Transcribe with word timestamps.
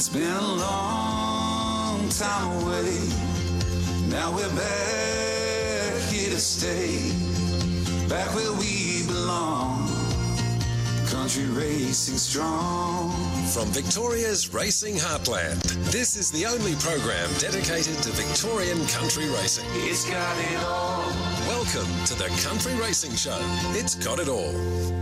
It's 0.00 0.08
been 0.08 0.22
a 0.22 0.54
long 0.54 2.08
time 2.08 2.62
away. 2.62 2.98
Now 4.08 4.34
we're 4.34 4.48
back 4.56 6.00
here 6.08 6.30
to 6.30 6.40
stay. 6.40 7.12
Back 8.08 8.34
where 8.34 8.50
we 8.54 9.06
belong. 9.06 9.86
Country 11.06 11.44
racing 11.48 12.16
strong. 12.16 13.12
From 13.52 13.68
Victoria's 13.72 14.54
racing 14.54 14.94
heartland, 14.94 15.60
this 15.92 16.16
is 16.16 16.30
the 16.30 16.46
only 16.46 16.76
program 16.76 17.28
dedicated 17.38 18.02
to 18.02 18.08
Victorian 18.12 18.78
country 18.86 19.28
racing. 19.28 19.66
It's 19.84 20.08
got 20.08 20.38
it 20.50 20.64
all. 20.64 21.04
Welcome 21.46 21.92
to 22.06 22.14
the 22.14 22.28
Country 22.48 22.74
Racing 22.80 23.16
Show. 23.16 23.38
It's 23.74 23.96
got 23.96 24.18
it 24.18 24.30
all. 24.30 24.99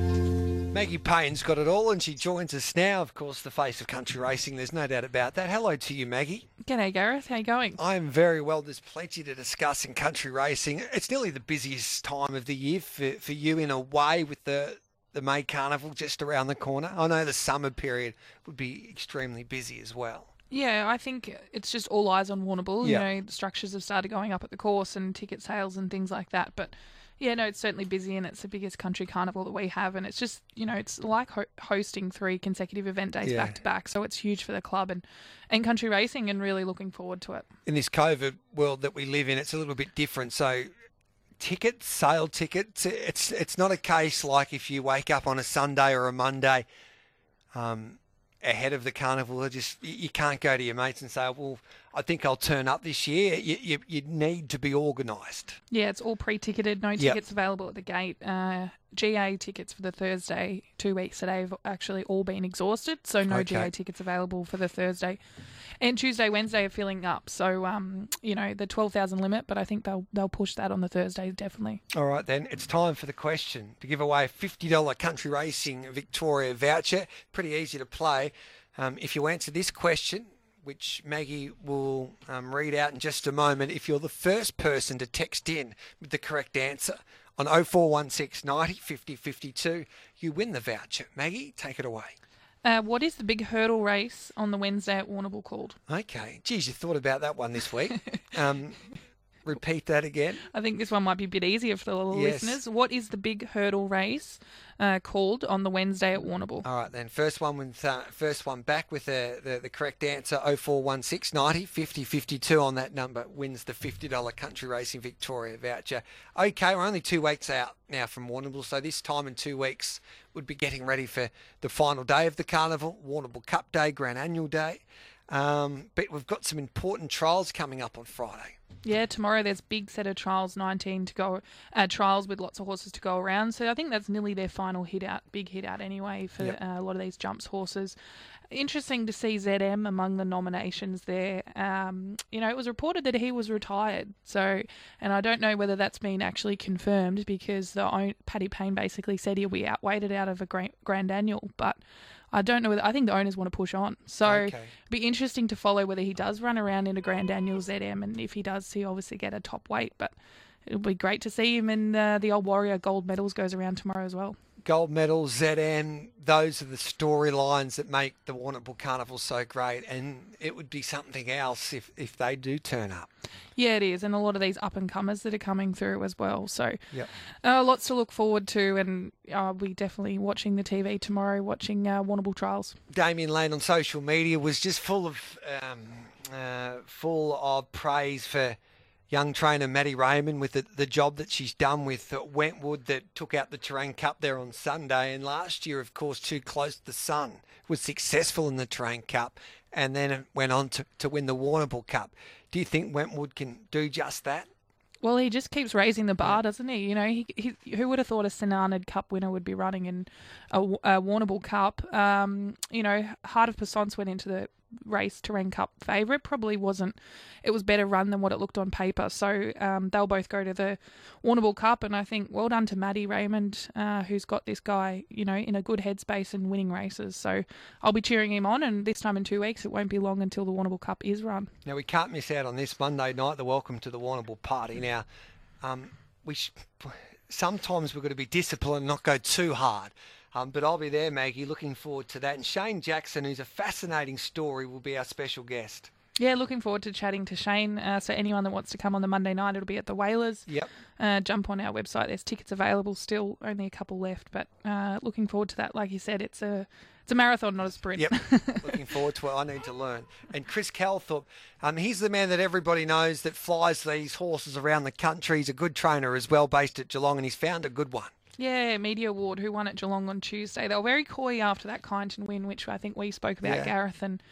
Maggie 0.72 0.98
Payne's 0.98 1.42
got 1.42 1.58
it 1.58 1.66
all, 1.66 1.90
and 1.90 2.00
she 2.00 2.14
joins 2.14 2.54
us 2.54 2.76
now, 2.76 3.02
of 3.02 3.12
course, 3.12 3.42
the 3.42 3.50
face 3.50 3.80
of 3.80 3.88
country 3.88 4.20
racing. 4.20 4.54
There's 4.54 4.72
no 4.72 4.86
doubt 4.86 5.02
about 5.02 5.34
that. 5.34 5.50
Hello 5.50 5.74
to 5.74 5.94
you, 5.94 6.06
Maggie. 6.06 6.46
G'day, 6.66 6.92
Gareth. 6.92 7.26
How 7.26 7.36
you 7.36 7.42
going? 7.42 7.74
I'm 7.80 8.08
very 8.10 8.40
well. 8.40 8.62
There's 8.62 8.78
plenty 8.78 9.24
to 9.24 9.34
discuss 9.34 9.84
in 9.84 9.94
country 9.94 10.30
racing. 10.30 10.82
It's 10.92 11.10
nearly 11.10 11.30
the 11.30 11.40
busiest 11.40 12.04
time 12.04 12.34
of 12.34 12.44
the 12.44 12.54
year 12.54 12.80
for, 12.80 13.12
for 13.14 13.32
you, 13.32 13.58
in 13.58 13.72
a 13.72 13.80
way, 13.80 14.22
with 14.22 14.44
the, 14.44 14.76
the 15.14 15.22
May 15.22 15.42
Carnival 15.42 15.94
just 15.94 16.22
around 16.22 16.46
the 16.46 16.54
corner. 16.54 16.92
I 16.96 17.08
know 17.08 17.24
the 17.24 17.32
summer 17.32 17.70
period 17.70 18.14
would 18.46 18.56
be 18.56 18.86
extremely 18.88 19.42
busy 19.42 19.80
as 19.80 19.96
well. 19.96 20.26
Yeah, 20.48 20.86
I 20.86 20.96
think 20.96 21.36
it's 21.52 21.72
just 21.72 21.88
all 21.88 22.08
eyes 22.08 22.30
on 22.30 22.44
Warrnambool. 22.44 22.86
Yeah. 22.86 23.08
You 23.08 23.14
know, 23.16 23.26
the 23.26 23.32
structures 23.32 23.72
have 23.72 23.82
started 23.82 24.08
going 24.08 24.32
up 24.32 24.44
at 24.44 24.50
the 24.50 24.56
course 24.56 24.94
and 24.94 25.12
ticket 25.14 25.42
sales 25.42 25.76
and 25.76 25.90
things 25.90 26.10
like 26.12 26.30
that. 26.30 26.52
But 26.54 26.76
yeah, 27.18 27.34
no, 27.34 27.46
it's 27.46 27.58
certainly 27.58 27.84
busy 27.84 28.16
and 28.16 28.24
it's 28.24 28.42
the 28.42 28.48
biggest 28.48 28.78
country 28.78 29.04
carnival 29.06 29.44
that 29.44 29.52
we 29.52 29.68
have. 29.68 29.96
And 29.96 30.06
it's 30.06 30.18
just, 30.18 30.42
you 30.54 30.64
know, 30.64 30.74
it's 30.74 31.02
like 31.02 31.30
ho- 31.30 31.44
hosting 31.60 32.10
three 32.10 32.38
consecutive 32.38 32.86
event 32.86 33.12
days 33.12 33.32
back 33.32 33.54
to 33.56 33.62
back. 33.62 33.88
So 33.88 34.02
it's 34.04 34.16
huge 34.18 34.44
for 34.44 34.52
the 34.52 34.62
club 34.62 34.90
and, 34.90 35.04
and 35.50 35.64
country 35.64 35.88
racing 35.88 36.30
and 36.30 36.40
really 36.40 36.64
looking 36.64 36.90
forward 36.90 37.20
to 37.22 37.32
it. 37.34 37.44
in 37.66 37.74
this 37.74 37.88
COVID 37.88 38.36
world 38.54 38.82
that 38.82 38.94
we 38.94 39.04
live 39.04 39.28
in, 39.28 39.36
it's 39.38 39.52
a 39.52 39.58
little 39.58 39.74
bit 39.74 39.94
different. 39.94 40.32
So, 40.32 40.64
tickets, 41.38 41.86
sale 41.86 42.28
tickets, 42.28 42.86
it's 42.86 43.32
it's 43.32 43.56
not 43.58 43.70
a 43.70 43.76
case 43.76 44.24
like 44.24 44.52
if 44.52 44.70
you 44.70 44.82
wake 44.82 45.10
up 45.10 45.26
on 45.26 45.38
a 45.38 45.44
Sunday 45.44 45.92
or 45.94 46.08
a 46.08 46.12
Monday 46.12 46.66
um, 47.54 47.98
ahead 48.42 48.72
of 48.72 48.84
the 48.84 48.92
carnival, 48.92 49.48
just 49.48 49.82
you 49.82 49.94
you 49.94 50.08
can't 50.08 50.40
go 50.40 50.56
to 50.56 50.62
your 50.62 50.74
mates 50.74 51.02
and 51.02 51.10
say, 51.10 51.28
"Well, 51.36 51.58
I 51.94 52.02
think 52.02 52.24
I'll 52.24 52.36
turn 52.36 52.68
up 52.68 52.82
this 52.84 53.06
year." 53.06 53.34
You 53.34 53.56
you, 53.60 53.78
you 53.86 54.02
need 54.02 54.48
to 54.50 54.58
be 54.58 54.74
organised. 54.74 55.54
Yeah, 55.70 55.88
it's 55.90 56.00
all 56.00 56.16
pre-ticketed. 56.16 56.82
No 56.82 56.90
Yep. 56.90 57.00
tickets 57.00 57.30
available 57.30 57.68
at 57.68 57.74
the 57.74 57.82
gate. 57.82 58.16
Uh, 58.24 58.68
GA 58.94 59.36
tickets 59.36 59.72
for 59.74 59.82
the 59.82 59.92
Thursday, 59.92 60.62
two 60.78 60.94
weeks 60.94 61.18
today, 61.20 61.40
have 61.40 61.52
actually 61.64 62.04
all 62.04 62.24
been 62.24 62.42
exhausted. 62.44 62.98
So 63.04 63.22
no 63.22 63.36
Okay. 63.36 63.44
GA 63.54 63.70
tickets 63.70 64.00
available 64.00 64.44
for 64.46 64.56
the 64.56 64.66
Thursday, 64.68 65.18
and 65.80 65.96
Tuesday, 65.98 66.30
Wednesday 66.30 66.64
are 66.64 66.70
filling 66.70 67.04
up. 67.04 67.28
So 67.28 67.66
um, 67.66 68.08
you 68.22 68.34
know 68.34 68.54
the 68.54 68.66
twelve 68.66 68.92
thousand 68.94 69.18
limit, 69.18 69.46
but 69.46 69.58
I 69.58 69.64
think 69.64 69.84
they'll 69.84 70.06
they'll 70.14 70.28
push 70.30 70.54
that 70.54 70.72
on 70.72 70.80
the 70.80 70.88
Thursday 70.88 71.30
definitely. 71.30 71.82
All 71.96 72.06
right, 72.06 72.24
then 72.24 72.48
it's 72.50 72.66
time 72.66 72.94
for 72.94 73.04
the 73.06 73.12
question 73.12 73.76
to 73.80 73.86
give 73.86 74.00
away 74.00 74.24
a 74.24 74.28
fifty 74.28 74.68
dollar 74.68 74.94
Country 74.94 75.30
Racing 75.30 75.86
Victoria 75.92 76.54
voucher. 76.54 77.06
Pretty 77.32 77.50
easy 77.50 77.76
to 77.78 77.86
play. 77.86 78.32
Um, 78.78 78.96
if 79.00 79.14
you 79.16 79.26
answer 79.26 79.50
this 79.50 79.70
question, 79.70 80.26
which 80.64 81.02
Maggie 81.04 81.50
will 81.64 82.12
um, 82.28 82.54
read 82.54 82.74
out 82.74 82.92
in 82.92 82.98
just 82.98 83.26
a 83.26 83.32
moment, 83.32 83.72
if 83.72 83.88
you're 83.88 83.98
the 83.98 84.08
first 84.08 84.56
person 84.56 84.98
to 84.98 85.06
text 85.06 85.48
in 85.48 85.74
with 86.00 86.10
the 86.10 86.18
correct 86.18 86.56
answer 86.56 86.98
on 87.38 87.46
0416 87.46 88.46
90 88.46 88.74
50 88.74 89.16
52, 89.16 89.84
you 90.18 90.32
win 90.32 90.52
the 90.52 90.60
voucher. 90.60 91.06
Maggie, 91.16 91.54
take 91.56 91.78
it 91.78 91.84
away. 91.84 92.16
Uh, 92.64 92.82
what 92.82 93.02
is 93.02 93.14
the 93.14 93.24
big 93.24 93.44
hurdle 93.46 93.82
race 93.82 94.32
on 94.36 94.50
the 94.50 94.58
Wednesday 94.58 94.96
at 94.98 95.08
Warrnambool 95.08 95.44
called? 95.44 95.76
Okay, 95.90 96.40
geez, 96.42 96.66
you 96.66 96.72
thought 96.72 96.96
about 96.96 97.20
that 97.20 97.36
one 97.36 97.52
this 97.52 97.72
week. 97.72 97.92
Um, 98.36 98.74
repeat 99.48 99.86
that 99.86 100.04
again. 100.04 100.36
I 100.54 100.60
think 100.60 100.78
this 100.78 100.90
one 100.90 101.02
might 101.02 101.16
be 101.16 101.24
a 101.24 101.28
bit 101.28 101.42
easier 101.44 101.76
for 101.76 101.86
the 101.86 101.96
little 101.96 102.18
Yes. 102.20 102.42
listeners. 102.42 102.68
What 102.68 102.92
is 102.92 103.08
the 103.08 103.16
big 103.16 103.48
hurdle 103.48 103.88
race 103.88 104.38
uh, 104.78 105.00
called 105.00 105.44
on 105.44 105.62
the 105.64 105.70
Wednesday 105.70 106.14
at 106.14 106.20
Warrnambool? 106.20 106.64
All 106.64 106.76
right, 106.76 106.92
then. 106.92 107.08
First 107.08 107.40
one 107.40 107.56
with 107.56 107.84
uh, 107.84 108.02
first 108.10 108.46
one 108.46 108.62
back 108.62 108.92
with 108.92 109.06
the, 109.06 109.40
the, 109.42 109.58
the 109.60 109.68
correct 109.68 110.04
answer 110.04 110.36
0416 110.36 111.36
90 111.36 111.64
50 111.64 112.04
52 112.04 112.60
on 112.60 112.74
that 112.76 112.94
number 112.94 113.26
wins 113.34 113.64
the 113.64 113.72
$50 113.72 114.36
Country 114.36 114.68
Racing 114.68 115.00
Victoria 115.00 115.56
voucher. 115.56 116.02
Okay, 116.38 116.74
we're 116.76 116.86
only 116.86 117.00
two 117.00 117.22
weeks 117.22 117.50
out 117.50 117.74
now 117.88 118.06
from 118.06 118.28
Warrnambool, 118.28 118.64
so 118.64 118.80
this 118.80 119.00
time 119.00 119.26
in 119.26 119.34
two 119.34 119.56
weeks 119.56 120.00
would 120.34 120.46
be 120.46 120.54
getting 120.54 120.84
ready 120.84 121.06
for 121.06 121.30
the 121.62 121.68
final 121.68 122.04
day 122.04 122.26
of 122.26 122.36
the 122.36 122.44
carnival, 122.44 122.98
Warrnambool 123.06 123.46
Cup 123.46 123.72
Day, 123.72 123.90
Grand 123.90 124.18
Annual 124.18 124.48
Day. 124.48 124.80
Um, 125.30 125.86
but 125.94 126.06
we've 126.10 126.26
got 126.26 126.44
some 126.44 126.58
important 126.58 127.10
trials 127.10 127.52
coming 127.52 127.82
up 127.82 127.98
on 127.98 128.04
Friday. 128.04 128.54
Yeah, 128.84 129.06
tomorrow 129.06 129.42
there's 129.42 129.60
big 129.60 129.90
set 129.90 130.06
of 130.06 130.14
trials, 130.14 130.56
19 130.56 131.06
to 131.06 131.14
go, 131.14 131.40
uh, 131.72 131.86
trials 131.88 132.28
with 132.28 132.40
lots 132.40 132.60
of 132.60 132.66
horses 132.66 132.92
to 132.92 133.00
go 133.00 133.18
around. 133.18 133.52
So 133.52 133.68
I 133.70 133.74
think 133.74 133.90
that's 133.90 134.08
nearly 134.08 134.34
their 134.34 134.48
final 134.48 134.84
hit 134.84 135.02
out, 135.02 135.22
big 135.32 135.48
hit 135.48 135.64
out 135.64 135.80
anyway 135.80 136.28
for 136.28 136.44
Yep. 136.44 136.62
uh, 136.62 136.74
a 136.78 136.80
lot 136.82 136.94
of 136.94 137.00
these 137.02 137.16
jumps 137.16 137.46
horses. 137.46 137.96
Interesting 138.50 139.04
to 139.06 139.12
see 139.12 139.36
Zed 139.36 139.60
Em 139.60 139.84
among 139.84 140.16
the 140.16 140.24
nominations 140.24 141.02
there. 141.02 141.42
Um, 141.56 142.16
you 142.32 142.40
know, 142.40 142.48
it 142.48 142.56
was 142.56 142.66
reported 142.68 143.04
that 143.04 143.16
he 143.16 143.30
was 143.32 143.50
retired. 143.50 144.14
So, 144.24 144.62
and 145.00 145.12
I 145.12 145.20
don't 145.20 145.40
know 145.40 145.56
whether 145.56 145.76
that's 145.76 145.98
been 145.98 146.22
actually 146.22 146.56
confirmed 146.56 147.26
because 147.26 147.72
the 147.72 147.90
own, 147.92 148.14
Paddy 148.26 148.48
Payne 148.48 148.74
basically 148.74 149.16
said 149.18 149.36
he'll 149.38 149.50
be 149.50 149.66
outweighted 149.66 150.12
out 150.12 150.28
of 150.28 150.40
a 150.40 150.46
grand, 150.46 150.72
grand 150.84 151.10
annual, 151.10 151.50
but. 151.56 151.76
I 152.32 152.42
don't 152.42 152.62
know 152.62 152.68
whether 152.68 152.84
I 152.84 152.92
think 152.92 153.06
the 153.06 153.14
owners 153.16 153.36
want 153.36 153.50
to 153.50 153.56
push 153.56 153.72
on. 153.74 153.96
So 154.06 154.28
Okay. 154.30 154.46
it'd 154.58 154.90
be 154.90 155.06
interesting 155.06 155.48
to 155.48 155.56
follow 155.56 155.86
whether 155.86 156.02
he 156.02 156.12
does 156.14 156.40
run 156.40 156.58
around 156.58 156.86
in 156.86 156.96
a 156.96 157.00
Grand 157.00 157.30
Annual 157.30 157.60
Zed 157.62 157.82
Em, 157.82 158.02
and 158.02 158.20
if 158.20 158.34
he 158.34 158.42
does, 158.42 158.72
he 158.72 158.84
obviously 158.84 159.16
get 159.16 159.32
a 159.34 159.40
top 159.40 159.70
weight. 159.70 159.92
But 159.98 160.12
it'll 160.66 160.78
be 160.80 160.94
great 160.94 161.20
to 161.22 161.30
see 161.30 161.56
him, 161.56 161.70
and 161.70 161.96
uh, 161.96 162.18
the 162.18 162.30
old 162.32 162.44
Warrior 162.44 162.78
Gold 162.78 163.06
medals 163.06 163.32
goes 163.32 163.54
around 163.54 163.76
tomorrow 163.76 164.04
as 164.04 164.14
well. 164.14 164.36
Gold 164.64 164.90
medal, 164.90 165.28
Zed 165.28 165.58
Em, 165.58 166.08
those 166.24 166.60
are 166.60 166.66
the 166.66 166.76
storylines 166.76 167.76
that 167.76 167.88
make 167.90 168.14
the 168.26 168.34
Warrnambool 168.34 168.78
Carnival 168.78 169.16
so 169.18 169.44
great. 169.44 169.84
And 169.88 170.34
it 170.40 170.54
would 170.56 170.68
be 170.68 170.82
something 170.82 171.30
else 171.30 171.72
if, 171.72 171.90
if 171.96 172.16
they 172.16 172.36
do 172.36 172.58
turn 172.58 172.92
up. 172.92 173.10
Yeah, 173.56 173.76
it 173.76 173.82
is, 173.82 174.02
and 174.02 174.14
a 174.14 174.18
lot 174.18 174.36
of 174.36 174.40
these 174.40 174.58
up 174.62 174.76
and 174.76 174.88
comers 174.88 175.22
that 175.22 175.34
are 175.34 175.38
coming 175.38 175.74
through 175.74 176.04
as 176.04 176.18
well. 176.18 176.46
So 176.46 176.74
Yep. 176.92 177.08
uh, 177.44 177.64
lots 177.64 177.86
to 177.88 177.94
look 177.94 178.12
forward 178.12 178.46
to, 178.48 178.76
and 178.76 179.12
I'll 179.34 179.54
be 179.54 179.74
definitely 179.74 180.18
watching 180.18 180.56
the 180.56 180.62
TV 180.64 181.00
tomorrow, 181.00 181.42
watching 181.42 181.86
uh, 181.88 182.02
Warrnambool 182.02 182.34
trials. 182.36 182.74
Damien 182.92 183.30
Lane 183.30 183.52
on 183.52 183.60
social 183.60 184.00
media 184.00 184.38
was 184.38 184.60
just 184.60 184.80
full 184.80 185.06
of 185.06 185.38
um, 185.62 185.78
uh, 186.32 186.76
full 186.86 187.36
of 187.42 187.70
praise 187.72 188.26
for 188.26 188.56
young 189.08 189.32
trainer 189.32 189.66
Maddie 189.66 189.94
Raymond 189.94 190.40
with 190.40 190.52
the, 190.52 190.64
the 190.76 190.86
job 190.86 191.16
that 191.16 191.30
she's 191.30 191.54
done 191.54 191.84
with 191.84 192.14
Wentwood 192.32 192.86
that 192.86 193.14
took 193.14 193.34
out 193.34 193.50
the 193.50 193.58
Terang 193.58 193.96
Cup 193.96 194.20
there 194.20 194.38
on 194.38 194.52
Sunday. 194.52 195.14
And 195.14 195.24
last 195.24 195.66
year, 195.66 195.80
of 195.80 195.94
course, 195.94 196.20
too 196.20 196.40
close 196.40 196.76
to 196.76 196.86
the 196.86 196.92
sun 196.92 197.40
was 197.68 197.80
successful 197.80 198.48
in 198.48 198.56
the 198.56 198.66
Terang 198.66 199.06
Cup 199.06 199.40
and 199.72 199.94
then 199.94 200.26
went 200.34 200.52
on 200.52 200.68
to, 200.70 200.86
to 200.98 201.08
win 201.08 201.26
the 201.26 201.36
Warrnambool 201.36 201.86
Cup. 201.86 202.14
Do 202.50 202.58
you 202.58 202.64
think 202.64 202.94
Wentwood 202.94 203.34
can 203.34 203.60
do 203.70 203.88
just 203.88 204.24
that? 204.24 204.48
Well, 205.00 205.16
he 205.16 205.30
just 205.30 205.50
keeps 205.50 205.74
raising 205.74 206.06
the 206.06 206.14
bar, 206.14 206.42
doesn't 206.42 206.66
he? 206.66 206.88
You 206.88 206.94
know, 206.94 207.06
he, 207.06 207.24
he 207.36 207.76
who 207.76 207.88
would 207.88 208.00
have 208.00 208.08
thought 208.08 208.24
a 208.24 208.30
Sinanad 208.30 208.86
Cup 208.86 209.12
winner 209.12 209.30
would 209.30 209.44
be 209.44 209.54
running 209.54 209.86
in 209.86 210.06
a, 210.50 210.60
a 210.60 211.00
Warrnambool 211.00 211.42
Cup? 211.42 211.82
Um, 211.94 212.54
you 212.70 212.82
know, 212.82 213.08
Heart 213.24 213.50
of 213.50 213.56
Passance 213.56 213.96
went 213.96 214.10
into 214.10 214.28
the 214.28 214.48
race 214.84 215.20
Terang 215.20 215.50
Cup 215.50 215.70
favourite. 215.82 216.22
Probably 216.22 216.56
wasn't. 216.56 216.98
It 217.42 217.50
was 217.50 217.62
better 217.62 217.86
run 217.86 218.10
than 218.10 218.20
what 218.20 218.32
it 218.32 218.38
looked 218.38 218.58
on 218.58 218.70
paper. 218.70 219.08
So 219.08 219.52
um, 219.60 219.90
they'll 219.90 220.06
both 220.06 220.28
go 220.28 220.44
to 220.44 220.54
the 220.54 220.78
Warrnambool 221.24 221.56
Cup, 221.56 221.82
and 221.82 221.94
I 221.94 222.04
think 222.04 222.28
well 222.30 222.48
done 222.48 222.66
to 222.66 222.76
Maddie 222.76 223.06
Raymond, 223.06 223.68
uh, 223.74 224.02
who's 224.04 224.24
got 224.24 224.46
this 224.46 224.60
guy, 224.60 225.04
you 225.08 225.24
know, 225.24 225.36
in 225.36 225.54
a 225.54 225.62
good 225.62 225.80
headspace 225.80 226.34
and 226.34 226.50
winning 226.50 226.70
races. 226.70 227.16
So 227.16 227.44
I'll 227.82 227.92
be 227.92 228.00
cheering 228.02 228.32
him 228.32 228.46
on, 228.46 228.62
and 228.62 228.84
this 228.84 229.00
time 229.00 229.16
in 229.16 229.24
two 229.24 229.40
weeks, 229.40 229.64
it 229.64 229.72
won't 229.72 229.90
be 229.90 229.98
long 229.98 230.22
until 230.22 230.44
the 230.44 230.52
Warrnambool 230.52 230.80
Cup 230.80 231.04
is 231.04 231.22
run. 231.22 231.48
Now 231.66 231.74
we 231.76 231.82
can't 231.82 232.12
miss 232.12 232.30
out 232.30 232.46
on 232.46 232.56
this 232.56 232.78
Monday 232.78 233.12
night. 233.12 233.36
The 233.36 233.44
welcome 233.44 233.78
to 233.80 233.90
the 233.90 233.98
Warrnambool 233.98 234.42
party. 234.42 234.80
Now, 234.80 235.04
um, 235.62 235.90
we 236.24 236.34
sh- 236.34 236.52
sometimes 237.28 237.94
we've 237.94 238.02
got 238.02 238.10
to 238.10 238.14
be 238.14 238.26
disciplined, 238.26 238.86
not 238.86 239.02
go 239.02 239.18
too 239.18 239.54
hard. 239.54 239.92
Um, 240.38 240.50
but 240.50 240.62
I'll 240.62 240.78
be 240.78 240.88
there, 240.88 241.10
Maggie. 241.10 241.44
Looking 241.44 241.74
forward 241.74 242.08
to 242.08 242.20
that. 242.20 242.36
And 242.36 242.46
Shane 242.46 242.80
Jackson, 242.80 243.24
who's 243.24 243.40
a 243.40 243.44
fascinating 243.44 244.18
story, 244.18 244.66
will 244.66 244.80
be 244.80 244.96
our 244.96 245.04
special 245.04 245.42
guest. 245.42 245.90
Yeah, 246.18 246.34
looking 246.34 246.60
forward 246.60 246.82
to 246.82 246.92
chatting 246.92 247.24
to 247.26 247.36
Shane. 247.36 247.78
Uh, 247.78 248.00
so 248.00 248.12
anyone 248.12 248.44
that 248.44 248.50
wants 248.50 248.70
to 248.70 248.78
come 248.78 248.94
on 248.94 249.02
the 249.02 249.08
Monday 249.08 249.34
night, 249.34 249.56
it'll 249.56 249.66
be 249.66 249.78
at 249.78 249.86
the 249.86 249.94
Whalers. 249.94 250.44
Yep. 250.48 250.68
Uh, 250.98 251.20
jump 251.20 251.48
on 251.48 251.60
our 251.60 251.72
website. 251.72 252.08
There's 252.08 252.24
tickets 252.24 252.50
available 252.50 252.94
still, 252.94 253.38
only 253.42 253.66
a 253.66 253.70
couple 253.70 253.98
left. 253.98 254.28
But 254.32 254.48
uh, 254.64 254.98
looking 255.02 255.28
forward 255.28 255.48
to 255.50 255.56
that. 255.56 255.74
Like 255.74 255.90
you 255.90 255.98
said, 255.98 256.22
it's 256.22 256.42
a 256.42 256.66
it's 257.02 257.12
a 257.12 257.14
marathon, 257.14 257.56
not 257.56 257.66
a 257.66 257.70
sprint. 257.70 258.00
Yep. 258.02 258.12
Looking 258.64 258.84
forward 258.84 259.14
to 259.14 259.28
it. 259.28 259.32
I 259.32 259.42
need 259.42 259.64
to 259.64 259.72
learn. 259.72 260.04
And 260.34 260.46
Chris 260.46 260.70
Calthorpe, 260.70 261.24
um, 261.62 261.78
he's 261.78 262.00
the 262.00 262.10
man 262.10 262.28
that 262.28 262.38
everybody 262.38 262.84
knows 262.84 263.22
that 263.22 263.34
flies 263.34 263.82
these 263.82 264.16
horses 264.16 264.58
around 264.58 264.84
the 264.84 264.92
country. 264.92 265.38
He's 265.38 265.48
a 265.48 265.54
good 265.54 265.74
trainer 265.74 266.14
as 266.14 266.30
well, 266.30 266.48
based 266.48 266.78
at 266.78 266.88
Geelong, 266.88 267.16
and 267.16 267.24
he's 267.24 267.34
found 267.34 267.64
a 267.64 267.70
good 267.70 267.94
one. 267.94 268.10
Yeah, 268.38 268.78
Media 268.78 269.10
Award, 269.10 269.40
who 269.40 269.50
won 269.50 269.66
at 269.66 269.74
Geelong 269.74 270.08
on 270.08 270.20
Tuesday. 270.20 270.68
They 270.68 270.76
were 270.76 270.82
very 270.82 271.02
coy 271.04 271.40
after 271.42 271.66
that 271.68 271.82
Kyneton 271.82 272.24
win, 272.26 272.46
which 272.46 272.68
I 272.68 272.78
think 272.78 272.96
we 272.96 273.10
spoke 273.10 273.38
about, 273.40 273.56
Yeah. 273.56 273.64
Gareth, 273.64 274.00
and 274.02 274.22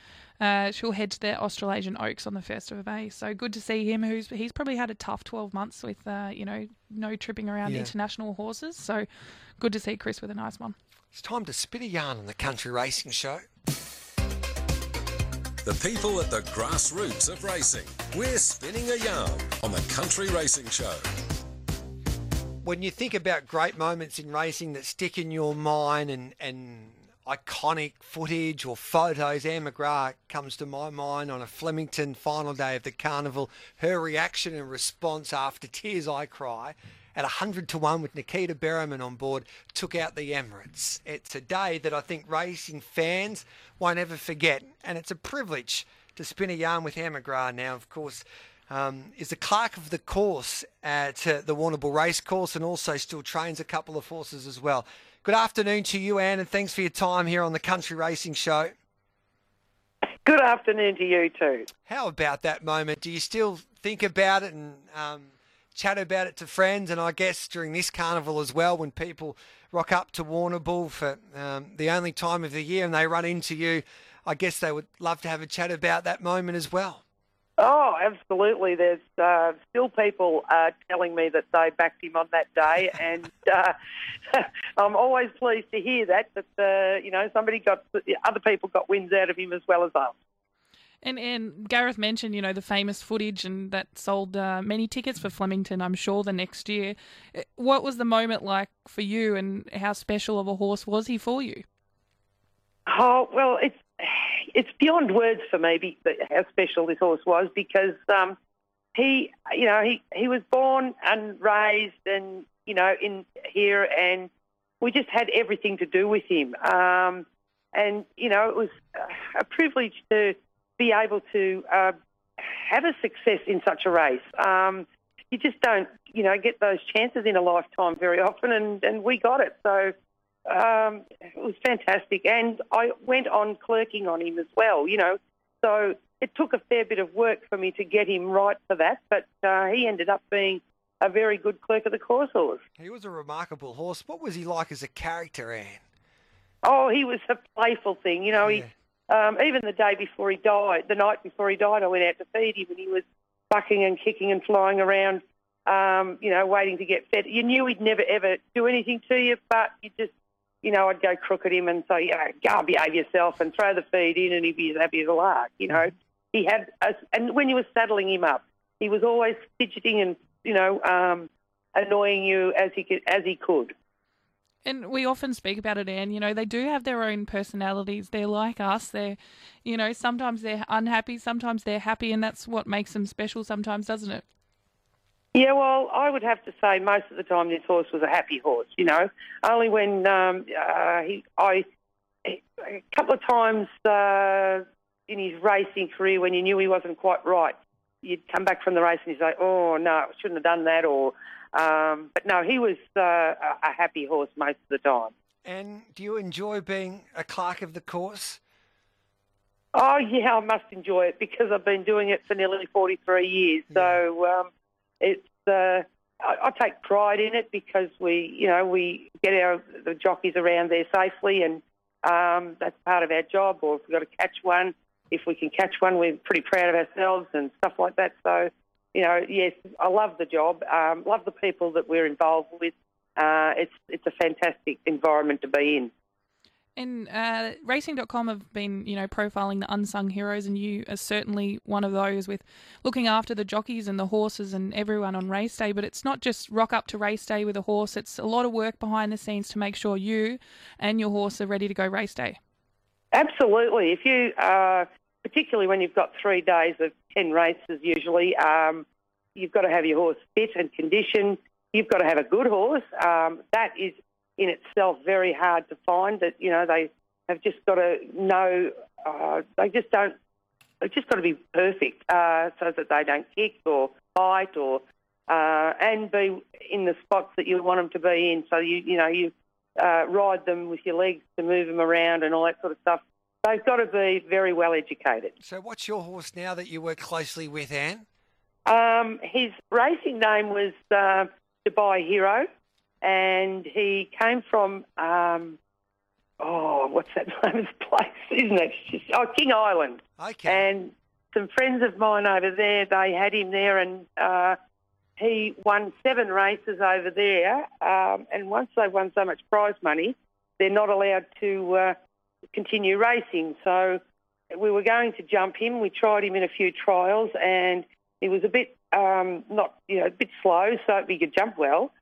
uh, 0.41 0.71
she'll 0.71 0.93
head 0.93 1.11
to 1.11 1.21
the 1.21 1.41
Australasian 1.41 1.97
Oaks 1.99 2.25
on 2.27 2.35
the 2.35 2.41
1st 2.41 2.71
of 2.71 2.87
May. 2.87 3.09
So 3.09 3.35
good 3.35 3.53
to 3.55 3.61
see 3.61 3.85
him, 3.91 4.05
who's 4.05 4.29
he's 4.29 4.53
probably 4.53 4.77
had 4.77 4.91
a 4.91 4.95
tough 4.95 5.25
12 5.25 5.53
months 5.53 5.83
with, 5.83 6.07
uh, 6.07 6.31
you 6.33 6.45
know, 6.45 6.69
no 6.89 7.17
tripping 7.17 7.49
around 7.49 7.73
Yeah. 7.73 7.81
international 7.81 8.35
horses. 8.35 8.77
So 8.77 9.07
good 9.59 9.73
to 9.73 9.81
see 9.81 9.97
Chris 9.97 10.23
with 10.23 10.31
a 10.31 10.35
nice 10.35 10.61
one. 10.61 10.77
It's 11.11 11.21
time 11.21 11.45
to 11.47 11.53
spit 11.53 11.83
a 11.83 11.87
yarn 11.87 12.19
on 12.19 12.27
the 12.27 12.35
country 12.35 12.71
racing 12.71 13.11
show. 13.11 13.41
The 15.65 15.75
people 15.83 16.21
at 16.21 16.31
the 16.31 16.43
grassroots 16.53 17.29
of 17.29 17.43
racing. 17.43 17.87
We're 18.17 18.39
spinning 18.39 18.89
a 18.89 18.97
yarn 19.05 19.33
on 19.65 19.73
the 19.73 19.81
Country 19.93 20.29
Racing 20.29 20.69
Show. 20.69 20.95
When 22.67 22.83
you 22.83 22.91
think 22.91 23.15
about 23.15 23.47
great 23.47 23.79
moments 23.79 24.19
in 24.19 24.33
racing 24.33 24.73
that 24.73 24.85
stick 24.85 25.19
in 25.19 25.31
your 25.31 25.55
mind 25.55 26.11
and, 26.11 26.35
and 26.41 26.91
iconic 27.25 27.93
footage 28.01 28.65
or 28.65 28.77
photos, 28.77 29.47
Anne 29.47 29.67
McGrath 29.67 30.15
comes 30.29 30.57
to 30.57 30.67
my 30.67 30.91
mind 30.91 31.31
on 31.31 31.41
a 31.41 31.47
Flemington 31.47 32.13
final 32.13 32.55
day 32.55 32.75
of 32.75 32.83
the 32.83 32.91
carnival. 32.91 33.51
Her 33.77 34.01
reaction 34.01 34.53
and 34.53 34.69
response 34.69 35.33
after 35.33 35.69
Tears 35.69 36.09
I 36.09 36.27
Cry 36.27 36.75
at 37.15 37.23
100 37.23 37.69
to 37.69 37.79
1 37.79 38.03
with 38.03 38.17
Nikita 38.17 38.57
Beriman 38.57 39.01
on 39.01 39.15
board 39.15 39.45
took 39.73 39.95
out 39.95 40.17
the 40.17 40.33
Emirates. 40.33 40.99
It's 41.07 41.37
a 41.37 41.41
day 41.41 41.79
that 41.79 41.95
I 41.95 42.01
think 42.01 42.25
racing 42.29 42.81
fans 42.81 43.45
won't 43.79 44.01
ever 44.01 44.17
forget, 44.17 44.65
and 44.83 44.99
it's 44.99 45.13
a 45.13 45.15
privilege 45.15 45.87
to 46.17 46.25
spin 46.25 46.51
a 46.51 46.55
yarn 46.55 46.83
with 46.83 46.99
Anne 46.99 47.13
McGrath 47.13 47.55
now, 47.55 47.77
of 47.77 47.89
course 47.89 48.25
um, 48.71 49.05
is 49.17 49.29
the 49.29 49.37
clerk 49.37 49.77
of 49.77 49.91
the 49.91 49.99
course 49.99 50.65
at 50.83 51.27
uh, 51.27 51.41
the 51.45 51.55
Warrnambool 51.55 51.95
Race 51.95 52.21
Course 52.21 52.57
and 52.57 52.65
also 52.65 52.97
still 52.97 53.23
trains 53.23 53.61
a 53.61 53.65
couple 53.65 53.97
of 53.97 54.09
horses 54.09 54.47
as 54.47 54.61
well. 54.61 54.87
Good 55.23 55.35
afternoon 55.35 55.83
to 55.85 55.99
you, 55.99 56.19
Anne, 56.19 56.39
and 56.39 56.49
thanks 56.49 56.73
for 56.73 56.83
your 56.83 56.91
time 56.91 57.27
here 57.27 57.43
on 57.43 57.53
the 57.53 57.59
Country 57.59 57.97
Racing 57.97 58.35
Show. 58.35 58.71
Good 60.25 60.41
afternoon 60.41 60.97
to 60.97 61.05
you 61.05 61.31
too. 61.31 61.67
How 61.85 62.09
about 62.09 62.43
that 62.43 62.65
moment? 62.65 63.01
Do 63.01 63.11
you 63.11 63.21
still 63.21 63.61
think 63.83 64.03
about 64.03 64.43
it 64.43 64.53
and 64.53 64.75
um, 64.95 65.23
chat 65.75 65.99
about 65.99 66.27
it 66.27 66.37
to 66.39 66.47
friends? 66.49 66.91
And 66.91 67.01
I 67.01 67.13
guess 67.13 67.47
during 67.47 67.73
this 67.73 67.91
carnival 67.91 68.41
as 68.41 68.53
well, 68.53 68.77
when 68.77 68.91
people 68.91 69.37
rock 69.71 69.93
up 69.93 70.11
to 70.13 70.25
Warrnambool 70.25 70.91
for 70.91 71.19
um, 71.35 71.73
the 71.77 71.91
only 71.91 72.11
time 72.11 72.43
of 72.43 72.51
the 72.51 72.63
year 72.63 72.85
and 72.85 72.93
they 72.93 73.07
run 73.07 73.25
into 73.25 73.55
you, 73.55 73.85
I 74.27 74.35
guess 74.35 74.59
they 74.59 74.73
would 74.73 74.87
love 74.99 75.21
to 75.23 75.29
have 75.29 75.41
a 75.41 75.47
chat 75.47 75.71
about 75.71 76.03
that 76.05 76.21
moment 76.21 76.57
as 76.57 76.73
well. 76.73 77.05
Oh, 77.59 77.95
absolutely. 78.01 78.75
There's 78.75 79.01
uh, 79.17 79.53
still 79.71 79.89
people 79.89 80.45
uh, 80.51 80.73
telling 80.89 81.15
me 81.15 81.31
that 81.31 81.47
they 81.53 81.71
backed 81.77 82.05
him 82.05 82.17
on 82.17 82.29
that 82.33 82.53
day, 82.55 82.91
and 83.01 83.31
uh, 83.53 83.73
I'm 84.77 84.95
always 84.95 85.31
pleased 85.39 85.71
to 85.73 85.81
hear 85.81 86.07
that. 86.07 86.31
That 86.35 86.45
uh, 86.59 87.05
you 87.05 87.11
know 87.11 87.31
somebody 87.33 87.59
got 87.61 87.85
other 88.25 88.41
people 88.41 88.69
got 88.69 88.89
wins 88.89 89.13
out 89.13 89.31
of 89.31 89.37
him 89.37 89.53
as 89.53 89.63
well 89.67 89.85
as 89.85 89.93
us. 89.95 90.15
And 91.03 91.19
and 91.19 91.69
Gareth 91.69 91.99
mentioned, 91.99 92.35
you 92.35 92.43
know, 92.43 92.53
the 92.53 92.63
famous 92.63 93.01
footage 93.01 93.45
and 93.45 93.71
that 93.71 93.99
sold 93.99 94.37
uh, 94.37 94.61
many 94.63 94.87
tickets 94.87 95.19
for 95.19 95.31
Flemington, 95.31 95.81
I'm 95.81 95.95
sure, 95.95 96.23
the 96.25 96.33
next 96.33 96.69
year. 96.69 96.95
Uh, 97.35 97.43
What 97.55 97.83
was 97.83 97.97
the 97.97 98.05
moment 98.05 98.43
like 98.43 98.69
for 98.87 99.03
you 99.03 99.35
and 99.37 99.69
how 99.73 99.93
special 99.93 100.39
of 100.39 100.49
a 100.49 100.57
horse 100.57 100.87
was 100.87 101.07
he 101.07 101.17
for 101.17 101.41
you? 101.41 101.63
Oh 102.99 103.29
well, 103.33 103.59
it's 103.63 103.77
it's 104.55 104.69
beyond 104.79 105.15
words 105.15 105.41
for 105.51 105.59
me 105.59 105.99
how 106.31 106.45
special 106.51 106.87
this 106.87 106.99
horse 106.99 107.21
was 107.27 107.49
because 107.55 107.95
um, 108.09 108.37
he, 108.95 109.31
you 109.53 109.67
know, 109.67 109.83
he 109.83 110.03
he 110.15 110.29
was 110.29 110.43
born 110.51 110.95
and 111.05 111.41
raised 111.41 111.95
and 112.07 112.45
you 112.65 112.75
know 112.75 112.95
in 113.01 113.25
here, 113.53 113.85
and 113.85 114.31
we 114.81 114.91
just 114.91 115.09
had 115.09 115.29
everything 115.35 115.79
to 115.79 115.87
do 115.87 116.09
with 116.09 116.25
him. 116.25 116.55
Um, 116.57 117.27
and 117.75 118.05
you 118.17 118.29
know, 118.29 118.49
it 118.49 118.57
was 118.57 118.69
a 119.39 119.45
privilege 119.45 119.95
to 120.11 120.35
be 120.79 120.93
able 120.93 121.21
to 121.33 121.65
uh, 121.73 121.93
have 122.71 122.85
a 122.85 122.93
success 123.01 123.41
in 123.47 123.63
such 123.67 123.83
a 123.87 123.91
race. 123.91 124.21
Um, 124.45 124.87
you 125.31 125.39
just 125.39 125.61
don't, 125.61 125.89
you 126.07 126.23
know, 126.23 126.37
get 126.39 126.61
those 126.61 126.79
chances 126.95 127.25
in 127.27 127.37
a 127.37 127.43
lifetime 127.43 127.97
very 127.97 128.21
often, 128.21 128.53
and, 128.53 128.83
and 128.85 129.03
we 129.03 129.19
got 129.19 129.41
it. 129.41 129.57
So 129.63 129.93
um, 130.51 131.03
it 131.21 131.37
was 131.37 131.55
fantastic. 131.65 132.27
And 132.27 132.61
I 132.73 132.93
went 133.05 133.29
on 133.29 133.57
clerking 133.57 134.07
on 134.09 134.21
him 134.21 134.39
as 134.39 134.47
well, 134.57 134.87
you 134.89 134.97
know. 134.97 135.19
So 135.65 135.95
it 136.21 136.35
took 136.35 136.53
a 136.53 136.61
fair 136.69 136.85
bit 136.85 136.99
of 136.99 137.15
work 137.15 137.49
for 137.49 137.59
me 137.59 137.73
to 137.73 137.85
get 137.85 138.09
him 138.09 138.27
right 138.27 138.57
for 138.67 138.77
that, 138.77 139.01
but 139.09 139.27
uh, 139.43 139.67
he 139.67 139.87
ended 139.87 140.09
up 140.09 140.23
being 140.31 140.61
a 141.01 141.09
very 141.09 141.37
good 141.37 141.61
clerk 141.61 141.85
of 141.87 141.93
the 141.93 141.99
course 141.99 142.31
horse. 142.33 142.63
He 142.79 142.89
was 142.89 143.05
a 143.05 143.11
remarkable 143.11 143.75
horse. 143.75 144.03
What 144.07 144.23
was 144.23 144.35
he 144.35 144.45
like 144.45 144.73
as 144.73 144.83
a 144.83 144.89
character, 144.89 145.53
Anne? 145.53 145.67
Oh, 146.63 146.89
he 146.89 147.05
was 147.05 147.21
a 147.29 147.37
playful 147.55 147.97
thing, 147.97 148.25
you 148.25 148.33
know. 148.33 148.49
He 148.49 148.65
um, 149.09 149.39
even 149.41 149.61
the 149.65 149.73
day 149.73 149.95
before 149.97 150.31
he 150.31 150.37
died, 150.37 150.85
the 150.89 150.97
night 150.97 151.23
before 151.23 151.49
he 151.49 151.57
died, 151.57 151.83
I 151.85 151.87
went 151.87 152.03
out 152.03 152.19
to 152.19 152.25
feed 152.33 152.57
him, 152.57 152.67
and 152.71 152.79
he 152.79 152.89
was 152.89 153.05
bucking 153.51 153.85
and 153.85 153.99
kicking 154.03 154.33
and 154.33 154.43
flying 154.43 154.81
around, 154.81 155.23
um, 155.67 156.19
you 156.21 156.31
know, 156.31 156.45
waiting 156.47 156.79
to 156.79 156.85
get 156.85 157.07
fed. 157.11 157.25
You 157.27 157.45
knew 157.45 157.67
he'd 157.67 157.81
never 157.81 158.03
ever 158.03 158.39
do 158.55 158.67
anything 158.67 159.01
to 159.09 159.17
you, 159.17 159.37
but 159.49 159.71
you 159.83 159.91
just, 159.99 160.13
you 160.67 160.73
know, 160.73 160.89
I'd 160.89 161.01
go 161.01 161.15
crook 161.15 161.47
at 161.47 161.53
him 161.53 161.69
and 161.69 161.85
say, 161.87 162.07
you 162.07 162.11
know, 162.11 162.27
go 162.45 162.65
behave 162.65 162.93
yourself, 162.93 163.41
and 163.41 163.55
throw 163.55 163.73
the 163.73 163.85
feed 163.93 164.17
in, 164.17 164.33
and 164.33 164.45
he'd 164.45 164.57
be 164.57 164.71
as 164.73 164.77
happy 164.77 165.01
as 165.01 165.07
a 165.07 165.13
lark. 165.13 165.53
You 165.59 165.69
know, 165.69 165.93
he 166.33 166.45
had, 166.45 166.67
a, 166.83 166.89
and 167.13 167.37
when 167.37 167.49
you 167.49 167.55
were 167.55 167.67
saddling 167.73 168.13
him 168.13 168.25
up, 168.25 168.45
he 168.81 168.89
was 168.89 169.05
always 169.05 169.37
fidgeting 169.59 170.01
and, 170.01 170.17
you 170.43 170.55
know, 170.55 170.83
um, 170.83 171.31
annoying 171.77 172.25
you 172.25 172.53
as 172.53 172.73
he 172.75 172.83
could, 172.83 173.01
as 173.07 173.23
he 173.25 173.37
could. 173.37 173.75
And 174.65 174.91
we 174.91 175.07
often 175.07 175.35
speak 175.35 175.57
about 175.57 175.79
it, 175.79 175.89
Anne. 175.89 176.11
You 176.11 176.19
know, 176.19 176.35
they 176.35 176.45
do 176.45 176.65
have 176.65 176.83
their 176.83 177.05
own 177.05 177.27
personalities. 177.27 178.11
They're 178.11 178.27
like 178.27 178.59
us. 178.59 178.89
They're, 178.89 179.17
you 179.63 179.77
know, 179.77 179.93
sometimes 179.93 180.43
they're 180.43 180.65
unhappy, 180.69 181.19
sometimes 181.19 181.63
they're 181.63 181.79
happy, 181.79 182.11
and 182.11 182.25
that's 182.25 182.49
what 182.49 182.67
makes 182.67 182.93
them 182.93 183.07
special 183.07 183.45
sometimes, 183.45 183.87
doesn't 183.87 184.11
it? 184.11 184.25
Yeah, 185.37 185.53
well, 185.53 185.91
I 185.93 186.09
would 186.09 186.23
have 186.23 186.43
to 186.47 186.55
say 186.63 186.79
most 186.79 187.05
of 187.11 187.19
the 187.19 187.23
time 187.23 187.51
this 187.51 187.61
horse 187.67 187.87
was 187.93 188.01
a 188.01 188.07
happy 188.07 188.39
horse. 188.43 188.69
You 188.79 188.87
know, 188.87 189.11
only 189.43 189.69
when 189.69 190.07
um, 190.07 190.47
uh, 190.59 191.03
he, 191.03 191.25
I, 191.37 191.63
a 192.27 192.83
couple 192.97 193.13
of 193.13 193.21
times 193.21 193.69
uh, 193.85 194.65
in 195.09 195.19
his 195.19 195.39
racing 195.43 195.91
career 195.95 196.21
when 196.21 196.33
you 196.33 196.41
knew 196.41 196.57
he 196.57 196.69
wasn't 196.69 196.97
quite 196.97 197.23
right, 197.27 197.55
you'd 198.01 198.27
come 198.35 198.47
back 198.47 198.65
from 198.65 198.73
the 198.73 198.81
race 198.81 198.99
and 199.05 199.13
you'd 199.13 199.21
say, 199.21 199.35
"Oh 199.39 199.77
no, 199.77 199.91
I 199.91 200.07
shouldn't 200.23 200.39
have 200.39 200.43
done 200.43 200.65
that," 200.65 200.87
or, 200.87 201.09
um, 201.53 202.09
but 202.15 202.25
no, 202.25 202.43
he 202.43 202.59
was 202.59 202.79
uh, 202.97 203.35
a 203.63 203.75
happy 203.77 204.07
horse 204.07 204.31
most 204.37 204.57
of 204.57 204.69
the 204.71 204.79
time. 204.79 205.11
And 205.45 205.83
do 205.95 206.03
you 206.03 206.17
enjoy 206.17 206.63
being 206.63 207.03
a 207.15 207.25
clerk 207.25 207.61
of 207.61 207.75
the 207.75 207.83
course? 207.83 208.41
Oh 209.75 209.99
yeah, 209.99 210.37
I 210.37 210.41
must 210.41 210.65
enjoy 210.71 211.09
it 211.09 211.19
because 211.19 211.53
I've 211.53 211.67
been 211.67 211.85
doing 211.85 212.09
it 212.09 212.23
for 212.27 212.35
nearly 212.35 212.65
43 212.73 213.29
years. 213.29 213.65
So 213.75 214.27
um, 214.27 214.51
it's 215.01 215.21
uh, 215.47 215.83
I, 216.21 216.37
I 216.45 216.51
take 216.51 216.83
pride 216.83 217.21
in 217.21 217.35
it 217.35 217.51
because 217.51 217.89
we, 217.99 218.35
you 218.39 218.49
know, 218.49 218.67
we 218.67 219.11
get 219.23 219.35
our 219.35 219.63
the 219.85 219.95
jockeys 219.95 220.35
around 220.37 220.71
there 220.71 220.87
safely, 220.95 221.43
and 221.43 221.63
um, 222.05 222.57
that's 222.61 222.77
part 222.85 223.03
of 223.03 223.11
our 223.11 223.23
job. 223.23 223.59
Or 223.63 223.77
if 223.77 223.83
we've 223.89 224.01
got 224.01 224.11
to 224.11 224.17
catch 224.17 224.37
one, 224.43 224.75
if 225.11 225.23
we 225.27 225.35
can 225.35 225.51
catch 225.51 225.75
one, 225.81 225.99
we're 225.99 226.17
pretty 226.17 226.43
proud 226.43 226.69
of 226.69 226.75
ourselves 226.75 227.27
and 227.33 227.51
stuff 227.59 227.75
like 227.79 227.97
that. 227.97 228.13
So, 228.23 228.51
you 228.95 229.03
know, 229.03 229.21
yes, 229.29 229.53
I 229.79 229.89
love 229.89 230.17
the 230.19 230.27
job. 230.27 230.63
Um, 230.65 231.05
love 231.07 231.25
the 231.25 231.33
people 231.33 231.73
that 231.73 231.89
we're 231.89 232.07
involved 232.07 232.49
with. 232.61 232.75
Uh, 233.17 233.53
it's 233.57 233.73
it's 233.89 234.07
a 234.07 234.11
fantastic 234.11 234.79
environment 234.87 235.43
to 235.43 235.49
be 235.49 235.77
in. 235.77 235.91
And 236.79 237.09
uh, 237.09 237.53
racing.com 237.65 238.29
have 238.29 238.53
been, 238.53 238.87
you 238.87 238.97
know, 238.97 239.09
profiling 239.09 239.61
the 239.61 239.73
unsung 239.73 240.11
heroes, 240.11 240.45
and 240.45 240.59
you 240.59 240.85
are 240.89 240.97
certainly 240.97 241.59
one 241.65 241.85
of 241.85 241.93
those 241.93 242.29
with 242.29 242.45
looking 242.85 243.07
after 243.07 243.35
the 243.35 243.47
jockeys 243.47 243.89
and 243.89 243.99
the 243.99 244.07
horses 244.07 244.53
and 244.53 244.75
everyone 244.75 245.17
on 245.17 245.31
race 245.31 245.57
day. 245.57 245.73
But 245.73 245.85
it's 245.85 246.05
not 246.05 246.21
just 246.21 246.51
rock 246.51 246.75
up 246.75 246.87
to 246.89 246.99
race 246.99 247.25
day 247.25 247.47
with 247.47 247.57
a 247.57 247.63
horse, 247.63 247.97
it's 247.97 248.19
a 248.19 248.27
lot 248.27 248.45
of 248.45 248.53
work 248.53 248.79
behind 248.79 249.11
the 249.11 249.17
scenes 249.17 249.49
to 249.49 249.59
make 249.59 249.75
sure 249.75 249.97
you 249.97 250.39
and 250.79 251.01
your 251.01 251.09
horse 251.09 251.41
are 251.41 251.47
ready 251.47 251.67
to 251.67 251.73
go 251.73 251.87
race 251.87 252.13
day. 252.13 252.41
Absolutely. 253.13 253.93
If 253.93 254.01
you, 254.05 254.33
uh, 254.37 254.85
particularly 255.23 255.67
when 255.67 255.81
you've 255.81 255.95
got 255.95 256.13
three 256.21 256.43
days 256.43 256.75
of 256.81 256.93
10 257.17 257.31
races 257.31 257.81
usually, 257.81 258.37
um, 258.37 258.85
you've 259.35 259.53
got 259.53 259.63
to 259.63 259.71
have 259.71 259.87
your 259.87 259.99
horse 259.99 260.19
fit 260.35 260.51
and 260.55 260.71
conditioned. 260.75 261.39
You've 261.73 261.89
got 261.89 261.99
to 261.99 262.05
have 262.05 262.19
a 262.19 262.25
good 262.25 262.47
horse. 262.47 262.83
Um, 263.03 263.43
that 263.53 263.71
is 263.79 263.95
in 264.39 264.49
itself 264.49 264.99
very 265.05 265.33
hard 265.33 265.69
to 265.69 265.77
find. 265.87 266.21
That, 266.21 266.35
you 266.39 266.51
know, 266.51 266.67
they 266.67 266.91
have 267.29 267.43
just 267.43 267.59
got 267.67 267.77
to 267.77 267.99
know, 268.15 268.71
uh, 269.05 269.43
they 269.57 269.69
just 269.69 269.91
don't, 269.91 270.15
they've 270.81 270.93
just 270.93 271.09
got 271.09 271.17
to 271.17 271.23
be 271.23 271.35
perfect 271.55 272.05
uh, 272.11 272.51
so 272.61 272.73
that 272.77 272.89
they 272.89 273.05
don't 273.05 273.27
kick 273.35 273.61
or 273.65 273.91
bite 274.15 274.57
or, 274.57 274.83
uh, 275.29 275.73
and 275.81 276.11
be 276.11 276.43
in 276.71 276.85
the 276.85 276.97
spots 277.03 277.33
that 277.37 277.47
you 277.47 277.63
want 277.63 277.81
them 277.81 277.91
to 277.91 277.99
be 277.99 278.33
in. 278.33 278.45
So, 278.51 278.59
you, 278.59 278.77
you 278.77 278.97
know, 278.97 279.09
you 279.09 279.33
uh, 279.83 280.07
ride 280.09 280.47
them 280.47 280.69
with 280.69 280.81
your 280.85 280.97
legs 280.97 281.23
to 281.37 281.43
move 281.43 281.67
them 281.67 281.81
around 281.81 282.23
and 282.23 282.35
all 282.35 282.45
that 282.45 282.61
sort 282.61 282.73
of 282.73 282.79
stuff. 282.83 283.01
They've 283.45 283.65
got 283.65 283.77
to 283.77 283.87
be 283.87 284.25
very 284.29 284.53
well 284.53 284.73
educated. 284.73 285.33
So, 285.41 285.61
what's 285.61 285.87
your 285.87 286.03
horse 286.03 286.35
now 286.35 286.55
that 286.55 286.69
you 286.69 286.83
work 286.83 286.99
closely 286.99 287.47
with, 287.47 287.71
Anne? 287.71 288.07
Um, 288.67 289.21
his 289.23 289.53
racing 289.71 290.19
name 290.19 290.49
was 290.49 290.73
uh, 290.91 291.27
Dubai 291.67 292.07
Hero, 292.07 292.47
and 293.03 293.65
he 293.65 294.11
came 294.19 294.43
from 294.51 294.85
um, 294.97 295.59
oh, 296.41 296.87
what's 296.89 297.09
that 297.15 297.27
name 297.45 297.67
of 297.67 297.89
place? 297.89 298.11
Isn't 298.31 298.59
it? 298.59 298.73
Just, 298.91 299.05
oh, 299.15 299.27
King 299.37 299.53
Island. 299.53 300.03
Okay. 300.21 300.71
And 300.71 300.93
some 301.35 301.49
friends 301.49 301.83
of 301.83 301.99
mine 301.99 302.27
over 302.27 302.51
there, 302.51 302.87
they 302.87 303.13
had 303.13 303.35
him 303.35 303.51
there, 303.51 303.79
and 303.79 304.07
uh, 304.17 304.57
he 305.17 305.55
won 305.65 305.93
seven 306.03 306.29
races 306.29 306.81
over 306.81 307.11
there. 307.11 307.67
Um, 307.83 308.27
and 308.33 308.49
once 308.49 308.71
they've 308.77 308.93
won 308.93 309.13
so 309.15 309.25
much 309.25 309.41
prize 309.51 309.75
money, 309.83 310.17
they're 310.59 310.71
not 310.71 310.89
allowed 310.89 311.27
to 311.41 311.75
uh, 311.75 311.95
continue 312.53 312.99
racing. 312.99 313.57
So 313.65 314.01
we 314.57 314.71
were 314.71 314.83
going 314.83 315.13
to 315.15 315.23
jump 315.23 315.57
him. 315.57 315.81
We 315.81 315.91
tried 315.91 316.25
him 316.25 316.37
in 316.37 316.43
a 316.43 316.49
few 316.49 316.73
trials, 316.73 317.31
and 317.43 317.85
he 318.21 318.29
was 318.29 318.43
a 318.45 318.49
bit 318.49 318.77
um, 318.93 319.45
not, 319.51 319.75
you 319.89 320.01
know, 320.01 320.07
a 320.07 320.11
bit 320.11 320.31
slow, 320.43 320.77
so 320.87 321.03
he 321.07 321.19
could 321.19 321.35
jump 321.37 321.59
well. 321.59 321.93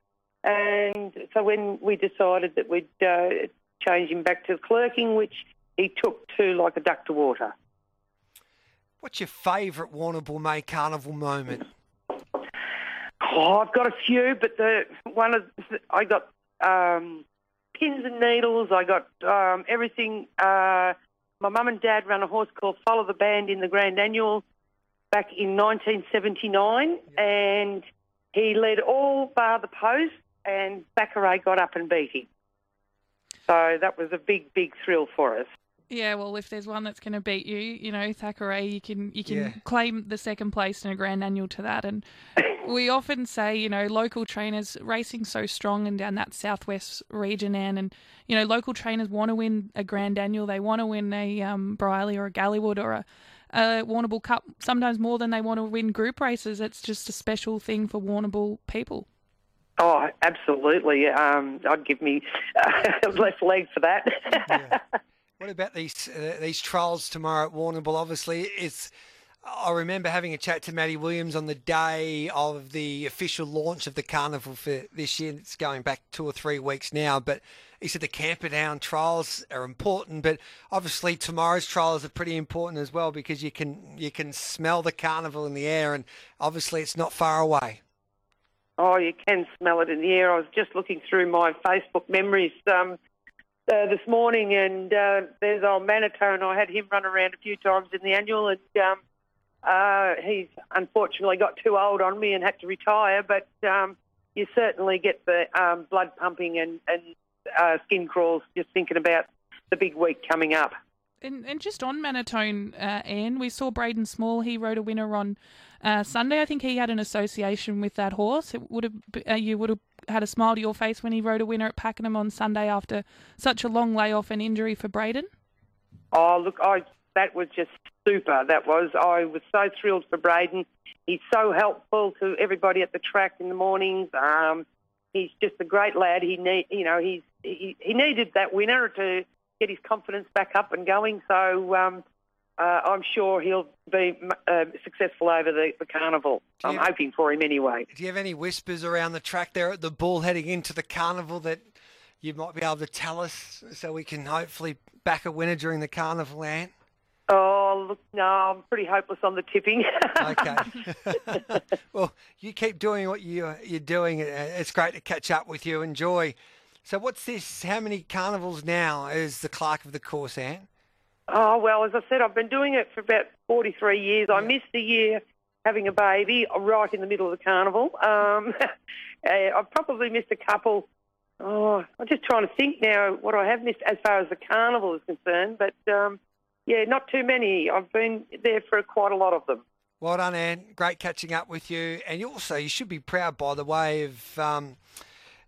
And 0.45 1.11
so 1.33 1.43
when 1.43 1.79
we 1.81 1.95
decided 1.95 2.53
that 2.55 2.69
we'd 2.69 2.87
uh, 3.01 3.47
change 3.85 4.11
him 4.11 4.23
back 4.23 4.45
to 4.47 4.57
clerking, 4.57 5.15
which 5.15 5.33
he 5.75 5.91
took 6.03 6.27
to 6.37 6.53
like 6.53 6.77
a 6.77 6.79
duck 6.79 7.05
to 7.07 7.13
water. 7.13 7.53
What's 8.99 9.19
your 9.19 9.27
favourite 9.27 9.91
Warrnambool 9.91 10.41
May 10.41 10.61
Carnival 10.61 11.13
moment? 11.13 11.63
Oh, 12.09 13.57
I've 13.57 13.73
got 13.73 13.87
a 13.87 13.93
few, 14.05 14.35
but 14.39 14.57
the 14.57 14.83
one 15.03 15.35
of 15.35 15.43
I 15.89 16.05
got 16.05 16.29
um, 16.63 17.25
pins 17.73 18.05
and 18.05 18.19
needles. 18.19 18.69
I 18.71 18.83
got 18.83 19.07
um, 19.23 19.65
everything. 19.67 20.27
Uh, 20.39 20.93
my 21.39 21.49
mum 21.49 21.67
and 21.67 21.81
dad 21.81 22.05
ran 22.07 22.23
a 22.23 22.27
horse 22.27 22.49
called 22.59 22.77
Follow 22.87 23.05
the 23.05 23.13
Band 23.13 23.49
in 23.49 23.59
the 23.59 23.67
Grand 23.67 23.99
Annual 23.99 24.43
back 25.11 25.27
in 25.37 25.55
1979, 25.55 26.97
and 27.17 27.83
he 28.33 28.53
led 28.55 28.79
all 28.79 29.31
bar 29.35 29.59
the 29.59 29.67
post, 29.67 30.13
and 30.45 30.83
Thackeray 30.95 31.39
got 31.39 31.59
up 31.59 31.75
and 31.75 31.89
beat 31.89 32.11
him. 32.13 32.27
So 33.47 33.77
that 33.79 33.97
was 33.97 34.09
a 34.11 34.17
big, 34.17 34.53
big 34.53 34.73
thrill 34.83 35.07
for 35.15 35.37
us. 35.37 35.47
Yeah, 35.89 36.15
well, 36.15 36.35
if 36.35 36.49
there's 36.49 36.65
one 36.65 36.83
that's 36.83 36.99
going 36.99 37.13
to 37.13 37.21
beat 37.21 37.45
you, 37.45 37.57
you 37.57 37.91
know, 37.91 38.11
Thackeray, 38.11 38.65
you 38.65 38.81
can 38.81 39.11
you 39.13 39.23
can 39.23 39.37
Yeah. 39.37 39.51
claim 39.65 40.05
the 40.07 40.17
second 40.17 40.51
place 40.51 40.83
in 40.83 40.89
a 40.89 40.95
grand 40.95 41.23
annual 41.23 41.47
to 41.49 41.61
that. 41.61 41.85
And 41.85 42.03
we 42.67 42.89
often 42.89 43.27
say, 43.27 43.55
you 43.55 43.69
know, 43.69 43.85
local 43.85 44.25
trainers 44.25 44.77
racing 44.81 45.25
so 45.25 45.45
strong 45.45 45.87
and 45.87 45.97
down 45.97 46.15
that 46.15 46.33
southwest 46.33 47.03
region, 47.09 47.53
and 47.53 47.77
and 47.77 47.93
you 48.27 48.35
know, 48.35 48.45
local 48.45 48.73
trainers 48.73 49.09
want 49.09 49.29
to 49.29 49.35
win 49.35 49.69
a 49.75 49.83
grand 49.83 50.17
annual. 50.17 50.47
They 50.47 50.59
want 50.59 50.79
to 50.79 50.87
win 50.87 51.13
a 51.13 51.43
um, 51.43 51.77
Brierly 51.77 52.17
or 52.17 52.25
a 52.25 52.31
Galleywood 52.31 52.79
or 52.79 52.93
a, 52.93 53.05
a 53.51 53.83
Warrnambool 53.83 54.23
Cup. 54.23 54.43
Sometimes 54.57 54.97
more 54.97 55.19
than 55.19 55.29
they 55.29 55.41
want 55.41 55.59
to 55.59 55.63
win 55.63 55.91
group 55.91 56.19
races. 56.19 56.59
It's 56.59 56.81
just 56.81 57.09
a 57.09 57.11
special 57.11 57.59
thing 57.59 57.87
for 57.87 58.01
Warrnambool 58.01 58.57
people. 58.65 59.07
Oh, 59.77 60.07
absolutely. 60.21 61.07
Um, 61.07 61.59
I'd 61.69 61.85
give 61.85 62.01
me 62.01 62.21
uh, 62.55 63.09
left 63.13 63.43
leg 63.43 63.67
for 63.73 63.81
that. 63.81 64.07
Yeah. 64.49 64.79
What 65.37 65.49
about 65.49 65.73
these 65.73 66.07
uh, 66.07 66.37
these 66.39 66.61
trials 66.61 67.09
tomorrow 67.09 67.47
at 67.47 67.53
Warrnambool? 67.53 67.95
Obviously, 67.95 68.43
it's. 68.57 68.89
I 69.43 69.71
remember 69.71 70.09
having 70.09 70.33
a 70.33 70.37
chat 70.37 70.61
to 70.63 70.73
Matty 70.73 70.95
Williams 70.95 71.35
on 71.35 71.45
the 71.45 71.53
day 71.53 72.29
of 72.29 72.71
the 72.71 73.05
official 73.05 73.45
launch 73.45 73.85
of 73.85 73.95
the 73.95 74.01
carnival 74.01 74.55
for 74.55 74.83
this 74.93 75.19
year. 75.19 75.33
It's 75.33 75.57
going 75.57 75.81
back 75.81 76.01
two 76.11 76.25
or 76.25 76.31
three 76.31 76.57
weeks 76.57 76.93
now, 76.93 77.19
but 77.19 77.41
he 77.81 77.89
said 77.89 78.01
the 78.01 78.07
Camperdown 78.07 78.79
trials 78.79 79.45
are 79.51 79.63
important, 79.65 80.23
but 80.23 80.39
obviously 80.71 81.15
tomorrow's 81.15 81.67
trials 81.67 82.03
are 82.03 82.09
pretty 82.09 82.37
important 82.37 82.81
as 82.81 82.93
well 82.93 83.11
because 83.11 83.43
you 83.43 83.51
can 83.51 83.97
you 83.97 84.09
can 84.09 84.31
smell 84.31 84.81
the 84.81 84.93
carnival 84.93 85.45
in 85.45 85.53
the 85.53 85.67
air, 85.67 85.93
and 85.93 86.05
obviously 86.39 86.81
it's 86.81 86.97
not 86.97 87.11
far 87.11 87.41
away. 87.41 87.81
Oh, 88.77 88.97
you 88.97 89.13
can 89.25 89.47
smell 89.57 89.79
it 89.81 89.89
in 89.89 90.01
the 90.01 90.11
air. 90.11 90.33
I 90.33 90.37
was 90.37 90.47
just 90.53 90.75
looking 90.75 91.01
through 91.09 91.31
my 91.31 91.53
Facebook 91.65 92.09
memories 92.09 92.51
um, 92.67 92.97
uh, 93.71 93.87
this 93.87 94.05
morning, 94.05 94.53
and 94.53 94.93
uh, 94.93 95.21
there's 95.39 95.63
old 95.63 95.87
Manitone. 95.87 96.41
I 96.43 96.57
had 96.57 96.69
him 96.69 96.87
run 96.91 97.05
around 97.05 97.33
a 97.33 97.37
few 97.37 97.55
times 97.55 97.87
in 97.93 97.99
the 98.03 98.13
annual, 98.13 98.49
and 98.49 98.59
um, 98.83 98.97
uh, 99.63 100.15
he's 100.21 100.49
unfortunately 100.75 101.37
got 101.37 101.57
too 101.63 101.77
old 101.77 102.01
on 102.01 102.19
me 102.19 102.33
and 102.33 102.43
had 102.43 102.59
to 102.59 102.67
retire. 102.67 103.23
But 103.23 103.47
um, 103.67 103.95
you 104.35 104.45
certainly 104.53 104.99
get 104.99 105.25
the 105.25 105.45
um, 105.59 105.87
blood 105.89 106.11
pumping 106.17 106.59
and, 106.59 106.79
and 106.87 107.01
uh, 107.57 107.77
skin 107.85 108.07
crawls 108.07 108.43
just 108.57 108.69
thinking 108.73 108.97
about 108.97 109.25
the 109.69 109.77
big 109.77 109.95
week 109.95 110.27
coming 110.29 110.53
up. 110.53 110.73
And, 111.25 111.43
and 111.47 111.59
just 111.59 111.81
on 111.81 112.03
Manatone, 112.03 112.75
uh, 112.75 113.01
Anne, 113.03 113.39
we 113.39 113.49
saw 113.49 113.71
Braden 113.71 114.05
Small. 114.05 114.41
He 114.41 114.59
rode 114.59 114.77
a 114.77 114.83
winner 114.83 115.15
on 115.15 115.37
uh, 115.83 116.03
Sunday. 116.03 116.39
I 116.39 116.45
think 116.45 116.61
he 116.61 116.77
had 116.77 116.91
an 116.91 116.99
association 116.99 117.81
with 117.81 117.95
that 117.95 118.13
horse. 118.13 118.53
It 118.53 118.69
would 118.69 118.83
have 118.83 118.93
uh, 119.27 119.33
you 119.33 119.57
would 119.57 119.69
have 119.71 119.79
had 120.07 120.21
a 120.21 120.27
smile 120.27 120.53
to 120.53 120.61
your 120.61 120.75
face 120.75 121.01
when 121.01 121.11
he 121.13 121.21
rode 121.21 121.41
a 121.41 121.45
winner 121.45 121.65
at 121.65 121.75
Pakenham 121.75 122.15
on 122.15 122.29
Sunday 122.29 122.69
after 122.69 123.03
such 123.37 123.63
a 123.63 123.67
long 123.67 123.95
layoff 123.95 124.29
and 124.29 124.39
injury 124.39 124.75
for 124.75 124.87
Braden. 124.87 125.25
Oh, 126.13 126.39
look, 126.43 126.59
I 126.61 126.83
that 127.15 127.33
was 127.33 127.47
just 127.55 127.71
super. 128.07 128.43
That 128.47 128.67
was. 128.67 128.91
I 128.93 129.25
was 129.25 129.41
so 129.51 129.69
thrilled 129.81 130.05
for 130.11 130.17
Braden. 130.17 130.67
He's 131.07 131.21
so 131.33 131.51
helpful 131.51 132.13
to 132.19 132.35
everybody 132.39 132.83
at 132.83 132.91
the 132.91 132.99
track 132.99 133.33
in 133.39 133.49
the 133.49 133.55
mornings. 133.55 134.09
Um, 134.13 134.67
he's 135.13 135.31
just 135.41 135.55
a 135.59 135.65
great 135.65 135.95
lad. 135.95 136.21
He 136.21 136.37
need, 136.37 136.67
you 136.69 136.83
know, 136.83 136.99
he's 136.99 137.23
he, 137.41 137.75
he 137.79 137.93
needed 137.95 138.33
that 138.35 138.53
winner 138.53 138.89
to 138.89 139.25
get 139.59 139.69
his 139.69 139.79
confidence 139.87 140.27
back 140.33 140.51
up 140.55 140.71
and 140.73 140.85
going. 140.85 141.21
So 141.27 141.75
um, 141.75 142.03
uh, 142.57 142.81
I'm 142.85 143.01
sure 143.13 143.41
he'll 143.41 143.67
be 143.91 144.17
uh, 144.47 144.65
successful 144.83 145.29
over 145.29 145.51
the, 145.51 145.71
the 145.79 145.85
carnival. 145.85 146.41
Do 146.61 146.69
I'm 146.69 146.73
you- 146.75 146.81
hoping 146.81 147.11
for 147.15 147.31
him 147.31 147.41
anyway. 147.41 147.85
Do 147.95 148.03
you 148.03 148.07
have 148.07 148.17
any 148.17 148.33
whispers 148.33 148.83
around 148.83 149.13
the 149.13 149.19
track 149.19 149.53
there 149.53 149.71
at 149.71 149.81
the 149.81 149.91
bull 149.91 150.21
heading 150.21 150.47
into 150.47 150.73
the 150.73 150.83
carnival 150.83 151.39
that 151.41 151.59
you 152.21 152.33
might 152.33 152.55
be 152.55 152.61
able 152.61 152.77
to 152.77 152.87
tell 152.87 153.19
us 153.19 153.63
so 153.73 153.93
we 153.93 154.03
can 154.03 154.25
hopefully 154.25 154.77
back 155.03 155.25
a 155.25 155.31
winner 155.31 155.55
during 155.55 155.79
the 155.79 155.87
carnival, 155.87 156.43
Anne? 156.43 156.69
Oh, 157.27 157.85
look, 157.89 157.99
no, 158.13 158.23
I'm 158.23 158.63
pretty 158.69 158.85
hopeless 158.85 159.19
on 159.23 159.35
the 159.35 159.41
tipping. 159.51 159.83
Okay. 160.21 160.55
well, 161.93 162.13
you 162.39 162.53
keep 162.53 162.77
doing 162.77 163.09
what 163.09 163.21
you, 163.21 163.53
you're 163.63 163.79
doing. 163.79 164.19
It's 164.19 164.71
great 164.71 164.93
to 164.93 165.01
catch 165.01 165.31
up 165.31 165.47
with 165.47 165.65
you. 165.65 165.81
Enjoy. 165.81 166.35
So, 166.85 166.99
what's 166.99 167.25
this? 167.25 167.63
How 167.63 167.79
many 167.79 168.05
carnivals 168.07 168.63
now 168.63 169.07
is 169.07 169.39
the 169.39 169.49
clerk 169.49 169.85
of 169.85 169.91
the 169.91 169.99
course, 169.99 170.37
Anne? 170.37 170.67
Oh, 171.27 171.57
well, 171.57 171.83
as 171.83 171.95
I 171.95 172.01
said, 172.07 172.21
I've 172.21 172.35
been 172.35 172.47
doing 172.47 172.75
it 172.75 172.89
for 172.93 172.99
about 172.99 173.25
43 173.47 173.99
years. 173.99 174.29
I 174.31 174.41
missed 174.41 174.65
a 174.75 174.79
year 174.79 175.21
having 175.65 175.87
a 175.87 175.91
baby 175.91 176.45
right 176.55 176.93
in 176.93 177.01
the 177.01 177.07
middle 177.07 177.33
of 177.33 177.39
the 177.39 177.43
carnival. 177.43 177.89
Um, 178.03 178.53
uh, 178.61 178.67
I've 179.57 179.71
probably 179.71 180.11
missed 180.11 180.27
a 180.29 180.35
couple. 180.35 180.87
Oh, 181.39 181.83
I'm 181.99 182.07
just 182.07 182.21
trying 182.21 182.47
to 182.47 182.53
think 182.53 182.83
now 182.83 183.17
what 183.19 183.33
I 183.33 183.47
have 183.47 183.63
missed 183.63 183.81
as 183.87 183.97
far 184.05 184.19
as 184.19 184.29
the 184.29 184.35
carnival 184.35 184.93
is 184.93 185.01
concerned. 185.07 185.57
But 185.57 185.73
um, 185.91 186.19
yeah, 186.67 186.83
not 186.83 187.07
too 187.07 187.23
many. 187.23 187.67
I've 187.67 187.91
been 187.91 188.25
there 188.43 188.61
for 188.61 188.83
quite 188.83 189.11
a 189.11 189.15
lot 189.15 189.33
of 189.33 189.43
them. 189.47 189.63
Well 189.99 190.17
done, 190.17 190.35
Anne. 190.35 190.65
Great 190.75 190.99
catching 190.99 191.33
up 191.33 191.49
with 191.49 191.71
you. 191.71 192.01
And 192.07 192.19
you 192.19 192.29
also, 192.29 192.57
you 192.57 192.69
should 192.69 192.89
be 192.89 192.99
proud, 192.99 193.37
by 193.37 193.55
the 193.55 193.65
way, 193.65 194.03
of 194.03 194.37
um, 194.37 194.77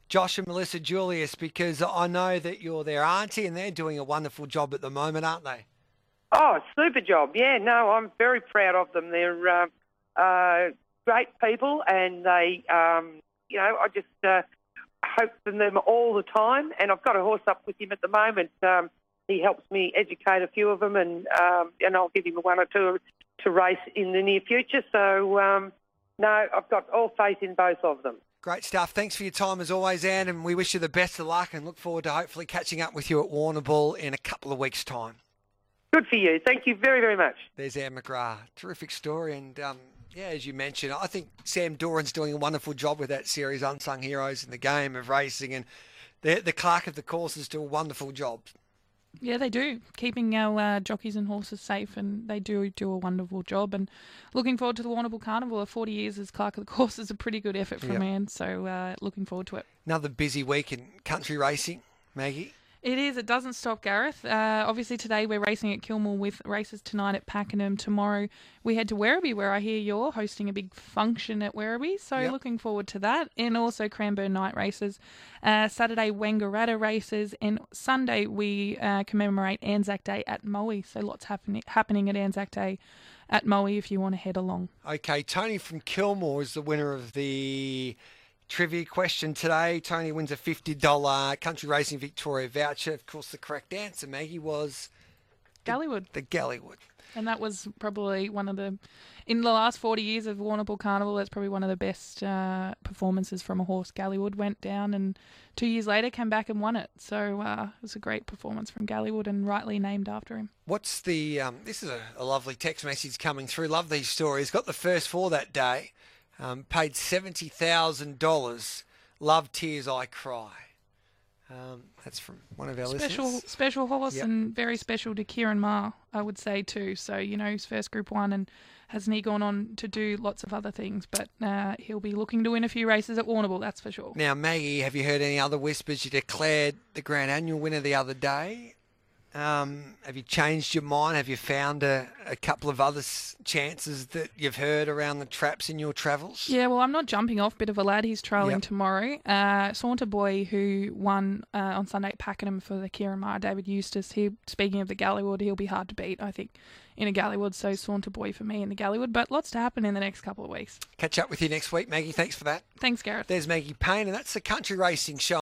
Josh 0.09 0.37
and 0.37 0.47
Melissa 0.47 0.79
Julius 0.79 1.35
because 1.35 1.81
I 1.81 2.07
know 2.07 2.39
that 2.39 2.61
you're 2.61 2.83
their 2.83 3.03
auntie 3.03 3.45
and 3.45 3.57
they're 3.57 3.71
doing 3.71 3.99
a 3.99 4.03
wonderful 4.03 4.45
job 4.45 4.73
at 4.73 4.81
the 4.81 4.89
moment, 4.89 5.25
aren't 5.25 5.43
they? 5.43 5.65
Oh, 6.31 6.59
super 6.75 7.01
job. 7.01 7.31
Yeah, 7.35 7.57
no, 7.57 7.91
I'm 7.91 8.11
very 8.17 8.41
proud 8.41 8.75
of 8.75 8.91
them. 8.93 9.11
They're 9.11 9.47
uh, 9.47 9.67
uh, 10.15 10.69
great 11.05 11.27
people 11.43 11.83
and 11.87 12.25
they, 12.25 12.63
um, 12.69 13.21
you 13.49 13.57
know, 13.57 13.77
I 13.81 13.87
just 13.93 14.07
uh, 14.23 14.41
hope 15.03 15.31
from 15.43 15.57
them 15.57 15.77
all 15.85 16.13
the 16.13 16.23
time. 16.23 16.71
And 16.79 16.91
I've 16.91 17.03
got 17.03 17.17
a 17.17 17.21
horse 17.21 17.41
up 17.47 17.63
with 17.65 17.79
him 17.79 17.91
at 17.91 18.01
the 18.01 18.07
moment. 18.07 18.51
Um, 18.63 18.89
he 19.27 19.41
helps 19.41 19.69
me 19.71 19.91
educate 19.95 20.41
a 20.41 20.47
few 20.47 20.69
of 20.69 20.79
them 20.79 20.95
and, 20.95 21.27
um, 21.27 21.71
and 21.81 21.97
I'll 21.97 22.11
give 22.15 22.25
him 22.25 22.35
one 22.35 22.59
or 22.59 22.65
two 22.65 22.99
to 23.43 23.51
race 23.51 23.77
in 23.93 24.13
the 24.13 24.21
near 24.21 24.39
future. 24.39 24.83
So, 24.91 25.39
um, 25.39 25.73
no, 26.17 26.47
I've 26.55 26.69
got 26.69 26.89
all 26.89 27.13
faith 27.17 27.37
in 27.41 27.55
both 27.55 27.79
of 27.83 28.03
them. 28.03 28.15
Great 28.47 28.63
stuff. 28.63 28.91
Thanks 28.91 29.13
for 29.13 29.23
your 29.23 29.33
time 29.33 29.59
as 29.59 29.69
always, 29.69 30.05
Anne, 30.05 30.29
and 30.29 30.41
we 30.41 30.55
wish 30.55 30.73
you 30.73 30.79
the 30.79 30.87
best 30.87 31.19
of 31.19 31.27
luck 31.27 31.53
and 31.53 31.65
look 31.65 31.77
forward 31.77 32.05
to 32.05 32.11
hopefully 32.11 32.45
catching 32.45 32.79
up 32.79 32.93
with 32.93 33.09
you 33.09 33.21
at 33.21 33.29
Warrnambool 33.29 33.97
in 33.97 34.13
a 34.13 34.17
couple 34.17 34.53
of 34.53 34.57
weeks' 34.57 34.85
time. 34.85 35.15
Good 35.91 36.07
for 36.07 36.15
you. 36.15 36.39
Thank 36.45 36.65
you 36.65 36.73
very, 36.73 37.01
very 37.01 37.17
much. 37.17 37.35
There's 37.57 37.75
Anne 37.75 37.95
McGrath. 37.95 38.37
Terrific 38.55 38.91
story. 38.91 39.37
And 39.37 39.59
um, 39.59 39.79
yeah, 40.15 40.27
as 40.27 40.45
you 40.45 40.53
mentioned, 40.53 40.93
I 40.93 41.07
think 41.07 41.27
Sam 41.43 41.75
Doran's 41.75 42.13
doing 42.13 42.31
a 42.31 42.37
wonderful 42.37 42.73
job 42.73 43.01
with 43.01 43.09
that 43.09 43.27
series, 43.27 43.63
Unsung 43.63 44.01
Heroes 44.01 44.45
in 44.45 44.51
the 44.51 44.57
Game 44.57 44.95
of 44.95 45.09
Racing. 45.09 45.53
And 45.53 45.65
the, 46.21 46.35
the 46.35 46.53
clerk 46.53 46.87
of 46.87 46.95
the 46.95 47.03
courses 47.03 47.49
do 47.49 47.59
a 47.59 47.65
wonderful 47.65 48.13
job. 48.13 48.39
Yeah, 49.21 49.37
they 49.37 49.49
do. 49.49 49.79
Keeping 49.95 50.35
our 50.35 50.59
uh, 50.59 50.79
jockeys 50.79 51.15
and 51.15 51.27
horses 51.27 51.61
safe, 51.61 51.97
and 51.97 52.27
they 52.27 52.39
do 52.39 52.69
do 52.71 52.91
a 52.91 52.97
wonderful 52.97 53.43
job. 53.43 53.73
And 53.73 53.89
looking 54.33 54.57
forward 54.57 54.75
to 54.77 54.83
the 54.83 54.89
Warrnambool 54.89 55.21
Carnival. 55.21 55.65
40 55.65 55.91
years 55.91 56.19
as 56.19 56.31
clerk 56.31 56.57
of 56.57 56.65
the 56.65 56.71
course 56.71 56.99
is 56.99 57.09
a 57.09 57.15
pretty 57.15 57.39
good 57.39 57.55
effort 57.55 57.79
from 57.79 57.93
Yep. 57.93 58.01
Anne, 58.01 58.27
so 58.27 58.65
uh, 58.65 58.95
looking 59.01 59.25
forward 59.25 59.47
to 59.47 59.55
it. 59.57 59.65
Another 59.85 60.09
busy 60.09 60.43
week 60.43 60.71
in 60.71 60.85
country 61.03 61.37
racing, 61.37 61.81
Maggie. 62.15 62.53
It 62.87 62.97
is. 62.97 63.17
It 63.17 63.25
doesn't 63.25 63.51
stop, 63.51 63.81
Gareth. 63.81 64.23
Uh, 64.23 64.63
obviously, 64.65 64.95
today 64.95 65.25
we're 65.25 65.41
racing 65.41 65.73
at 65.73 65.81
Kilmore 65.81 66.17
with 66.17 66.41
races 66.45 66.81
tonight 66.81 67.15
at 67.15 67.25
Pakenham. 67.25 67.75
Tomorrow 67.75 68.29
we 68.63 68.75
head 68.75 68.87
to 68.87 68.95
Werribee, 68.95 69.33
where 69.33 69.51
I 69.51 69.59
hear 69.59 69.77
you're 69.77 70.13
hosting 70.13 70.47
a 70.47 70.53
big 70.53 70.73
function 70.73 71.41
at 71.43 71.53
Werribee. 71.53 71.99
So 71.99 72.17
Yep. 72.17 72.31
looking 72.31 72.57
forward 72.57 72.87
to 72.87 72.99
that. 72.99 73.29
And 73.35 73.57
also 73.57 73.89
Cranbourne 73.89 74.31
night 74.31 74.55
races. 74.55 75.01
Uh, 75.43 75.67
Saturday, 75.67 76.11
Wangaratta 76.11 76.79
races. 76.79 77.35
And 77.41 77.59
Sunday, 77.73 78.25
we 78.25 78.77
uh, 78.77 79.03
commemorate 79.03 79.61
Anzac 79.61 80.05
Day 80.05 80.23
at 80.25 80.45
Moe. 80.45 80.79
So 80.81 81.01
lots 81.01 81.25
happening, 81.25 81.63
happening 81.67 82.09
at 82.09 82.15
Anzac 82.15 82.51
Day 82.51 82.79
at 83.29 83.45
Moe 83.45 83.65
if 83.67 83.91
you 83.91 83.99
want 83.99 84.13
to 84.13 84.17
head 84.17 84.37
along. 84.37 84.69
Okay, 84.87 85.23
Tony 85.23 85.57
from 85.57 85.81
Kilmore 85.81 86.41
is 86.41 86.53
the 86.53 86.61
winner 86.61 86.93
of 86.93 87.11
the 87.11 87.97
trivia 88.47 88.85
question 88.85 89.33
today. 89.33 89.79
Tony 89.79 90.11
wins 90.11 90.31
a 90.31 90.37
$50 90.37 91.39
Country 91.41 91.69
Racing 91.69 91.99
Victoria 91.99 92.47
voucher. 92.47 92.93
Of 92.93 93.05
course, 93.05 93.29
the 93.31 93.37
correct 93.37 93.73
answer, 93.73 94.07
Maggie, 94.07 94.39
was 94.39 94.89
Galleywood. 95.65 96.07
the 96.13 96.21
Galleywood. 96.21 96.77
And 97.15 97.27
that 97.27 97.39
was 97.39 97.67
probably 97.79 98.29
one 98.29 98.49
of 98.49 98.57
the, 98.57 98.77
in 99.25 99.41
the 99.41 99.49
last 99.51 99.79
40 99.79 100.01
years 100.01 100.27
of 100.27 100.37
Warrnambool 100.37 100.77
Carnival, 100.77 101.15
that's 101.15 101.29
probably 101.29 101.49
one 101.49 101.63
of 101.63 101.69
the 101.69 101.77
best 101.77 102.21
uh, 102.21 102.73
performances 102.83 103.41
from 103.41 103.59
a 103.59 103.63
horse. 103.63 103.91
Galleywood 103.91 104.35
went 104.35 104.59
down 104.61 104.93
and 104.93 105.17
two 105.55 105.67
years 105.67 105.87
later 105.87 106.09
came 106.09 106.29
back 106.29 106.49
and 106.49 106.61
won 106.61 106.75
it. 106.75 106.89
So 106.97 107.41
uh, 107.41 107.63
it 107.63 107.81
was 107.81 107.95
a 107.95 107.99
great 107.99 108.25
performance 108.27 108.69
from 108.69 108.85
Galleywood 108.85 109.25
and 109.27 109.47
rightly 109.47 109.79
named 109.79 110.09
after 110.09 110.37
him. 110.37 110.49
What's 110.65 111.01
the? 111.01 111.41
Um, 111.41 111.55
this 111.63 111.81
is 111.81 111.89
a, 111.89 111.99
a 112.17 112.25
lovely 112.25 112.55
text 112.55 112.83
message 112.85 113.17
coming 113.17 113.47
through. 113.47 113.67
Love 113.69 113.89
these 113.89 114.09
stories. 114.09 114.51
Got 114.51 114.65
the 114.65 114.73
first 114.73 115.07
four 115.07 115.29
that 115.29 115.53
day. 115.53 115.93
Um, 116.39 116.65
paid 116.69 116.95
seventy 116.95 117.47
thousand 117.49 118.19
dollars. 118.19 118.83
Love 119.19 119.51
tears 119.51 119.87
I 119.87 120.05
cry. 120.05 120.51
Um, 121.49 121.83
that's 122.03 122.19
from 122.19 122.39
one 122.57 122.67
of 122.69 122.77
our 122.77 122.87
Special 122.87 123.25
listeners. 123.25 123.49
special 123.49 123.87
horse 123.87 124.15
Yep. 124.15 124.25
and 124.25 124.53
very 124.55 124.75
special 124.75 125.15
to 125.15 125.23
Kieran 125.23 125.59
Maher, 125.61 125.93
I 126.13 126.21
would 126.21 126.37
say 126.37 126.61
too. 126.61 126.95
So, 126.95 127.17
you 127.17 127.37
know, 127.37 127.49
he's 127.49 127.65
first 127.65 127.89
group 127.89 128.11
one 128.11 128.33
and 128.33 128.51
hasn't 128.89 129.15
he 129.15 129.21
gone 129.21 129.41
on 129.41 129.69
to 129.77 129.87
do 129.87 130.17
lots 130.17 130.43
of 130.43 130.53
other 130.53 130.71
things, 130.71 131.05
but 131.09 131.29
uh, 131.41 131.75
he'll 131.79 132.01
be 132.01 132.11
looking 132.11 132.43
to 132.43 132.51
win 132.51 132.63
a 132.65 132.69
few 132.69 132.85
races 132.87 133.17
at 133.17 133.25
Warrnambool, 133.25 133.61
that's 133.61 133.79
for 133.81 133.91
sure. 133.91 134.11
Now, 134.15 134.33
Maggie, 134.33 134.81
have 134.81 134.93
you 134.95 135.03
heard 135.05 135.21
any 135.21 135.39
other 135.39 135.57
whispers? 135.57 136.03
You 136.05 136.11
declared 136.11 136.75
the 136.95 137.01
Grand 137.01 137.31
Annual 137.31 137.59
winner 137.59 137.79
the 137.79 137.95
other 137.95 138.13
day. 138.13 138.75
Um, 139.35 139.95
have 140.05 140.15
you 140.17 140.23
changed 140.23 140.73
your 140.73 140.83
mind? 140.83 141.15
Have 141.17 141.27
you 141.29 141.37
found 141.37 141.83
a, 141.83 142.07
a 142.25 142.35
couple 142.35 142.69
of 142.69 142.81
other 142.81 143.03
chances 143.43 144.07
that 144.07 144.29
you've 144.35 144.55
heard 144.55 144.87
around 144.87 145.19
the 145.19 145.25
traps 145.25 145.69
in 145.69 145.77
your 145.79 145.93
travels? 145.93 146.47
Yeah, 146.49 146.67
well, 146.67 146.79
I'm 146.79 146.91
not 146.91 147.05
jumping 147.05 147.39
off. 147.39 147.57
Bit 147.57 147.69
of 147.69 147.77
a 147.77 147.83
lad. 147.83 148.03
He's 148.03 148.21
trailing 148.21 148.51
Yep. 148.57 148.61
tomorrow. 148.63 149.17
Uh, 149.25 149.73
Saunter 149.73 150.05
Boy, 150.07 150.45
who 150.45 150.91
won 150.95 151.43
uh, 151.53 151.57
on 151.57 151.85
Sunday 151.87 152.09
at 152.09 152.17
Pakenham 152.17 152.59
for 152.59 152.77
the 152.77 152.89
Kieran 152.89 153.19
Maher, 153.19 153.37
David 153.39 153.67
Eustace. 153.67 154.13
He, 154.13 154.31
speaking 154.47 154.81
of 154.81 154.87
the 154.87 154.95
Galleywood, 154.95 155.41
he'll 155.41 155.55
be 155.55 155.65
hard 155.67 155.89
to 155.89 155.95
beat, 155.95 156.21
I 156.21 156.31
think, 156.31 156.55
in 156.95 157.07
a 157.07 157.11
Galleywood. 157.11 157.53
So 157.53 157.75
Saunter 157.75 158.09
Boy 158.09 158.33
for 158.33 158.43
me 158.43 158.63
in 158.63 158.69
the 158.69 158.75
Galleywood. 158.75 159.13
But 159.13 159.29
lots 159.29 159.51
to 159.51 159.59
happen 159.59 159.85
in 159.85 159.93
the 159.93 159.99
next 159.99 160.21
couple 160.21 160.45
of 160.45 160.49
weeks. 160.49 160.79
Catch 160.97 161.19
up 161.19 161.29
with 161.29 161.41
you 161.41 161.49
next 161.49 161.71
week, 161.71 161.89
Maggie. 161.89 162.11
Thanks 162.11 162.35
for 162.35 162.45
that. 162.45 162.63
Thanks, 162.79 163.01
Gareth. 163.03 163.27
There's 163.27 163.47
Maggie 163.47 163.75
Payne, 163.77 164.07
and 164.07 164.15
that's 164.15 164.33
the 164.33 164.41
Country 164.41 164.77
Racing 164.77 165.17
Show. 165.19 165.35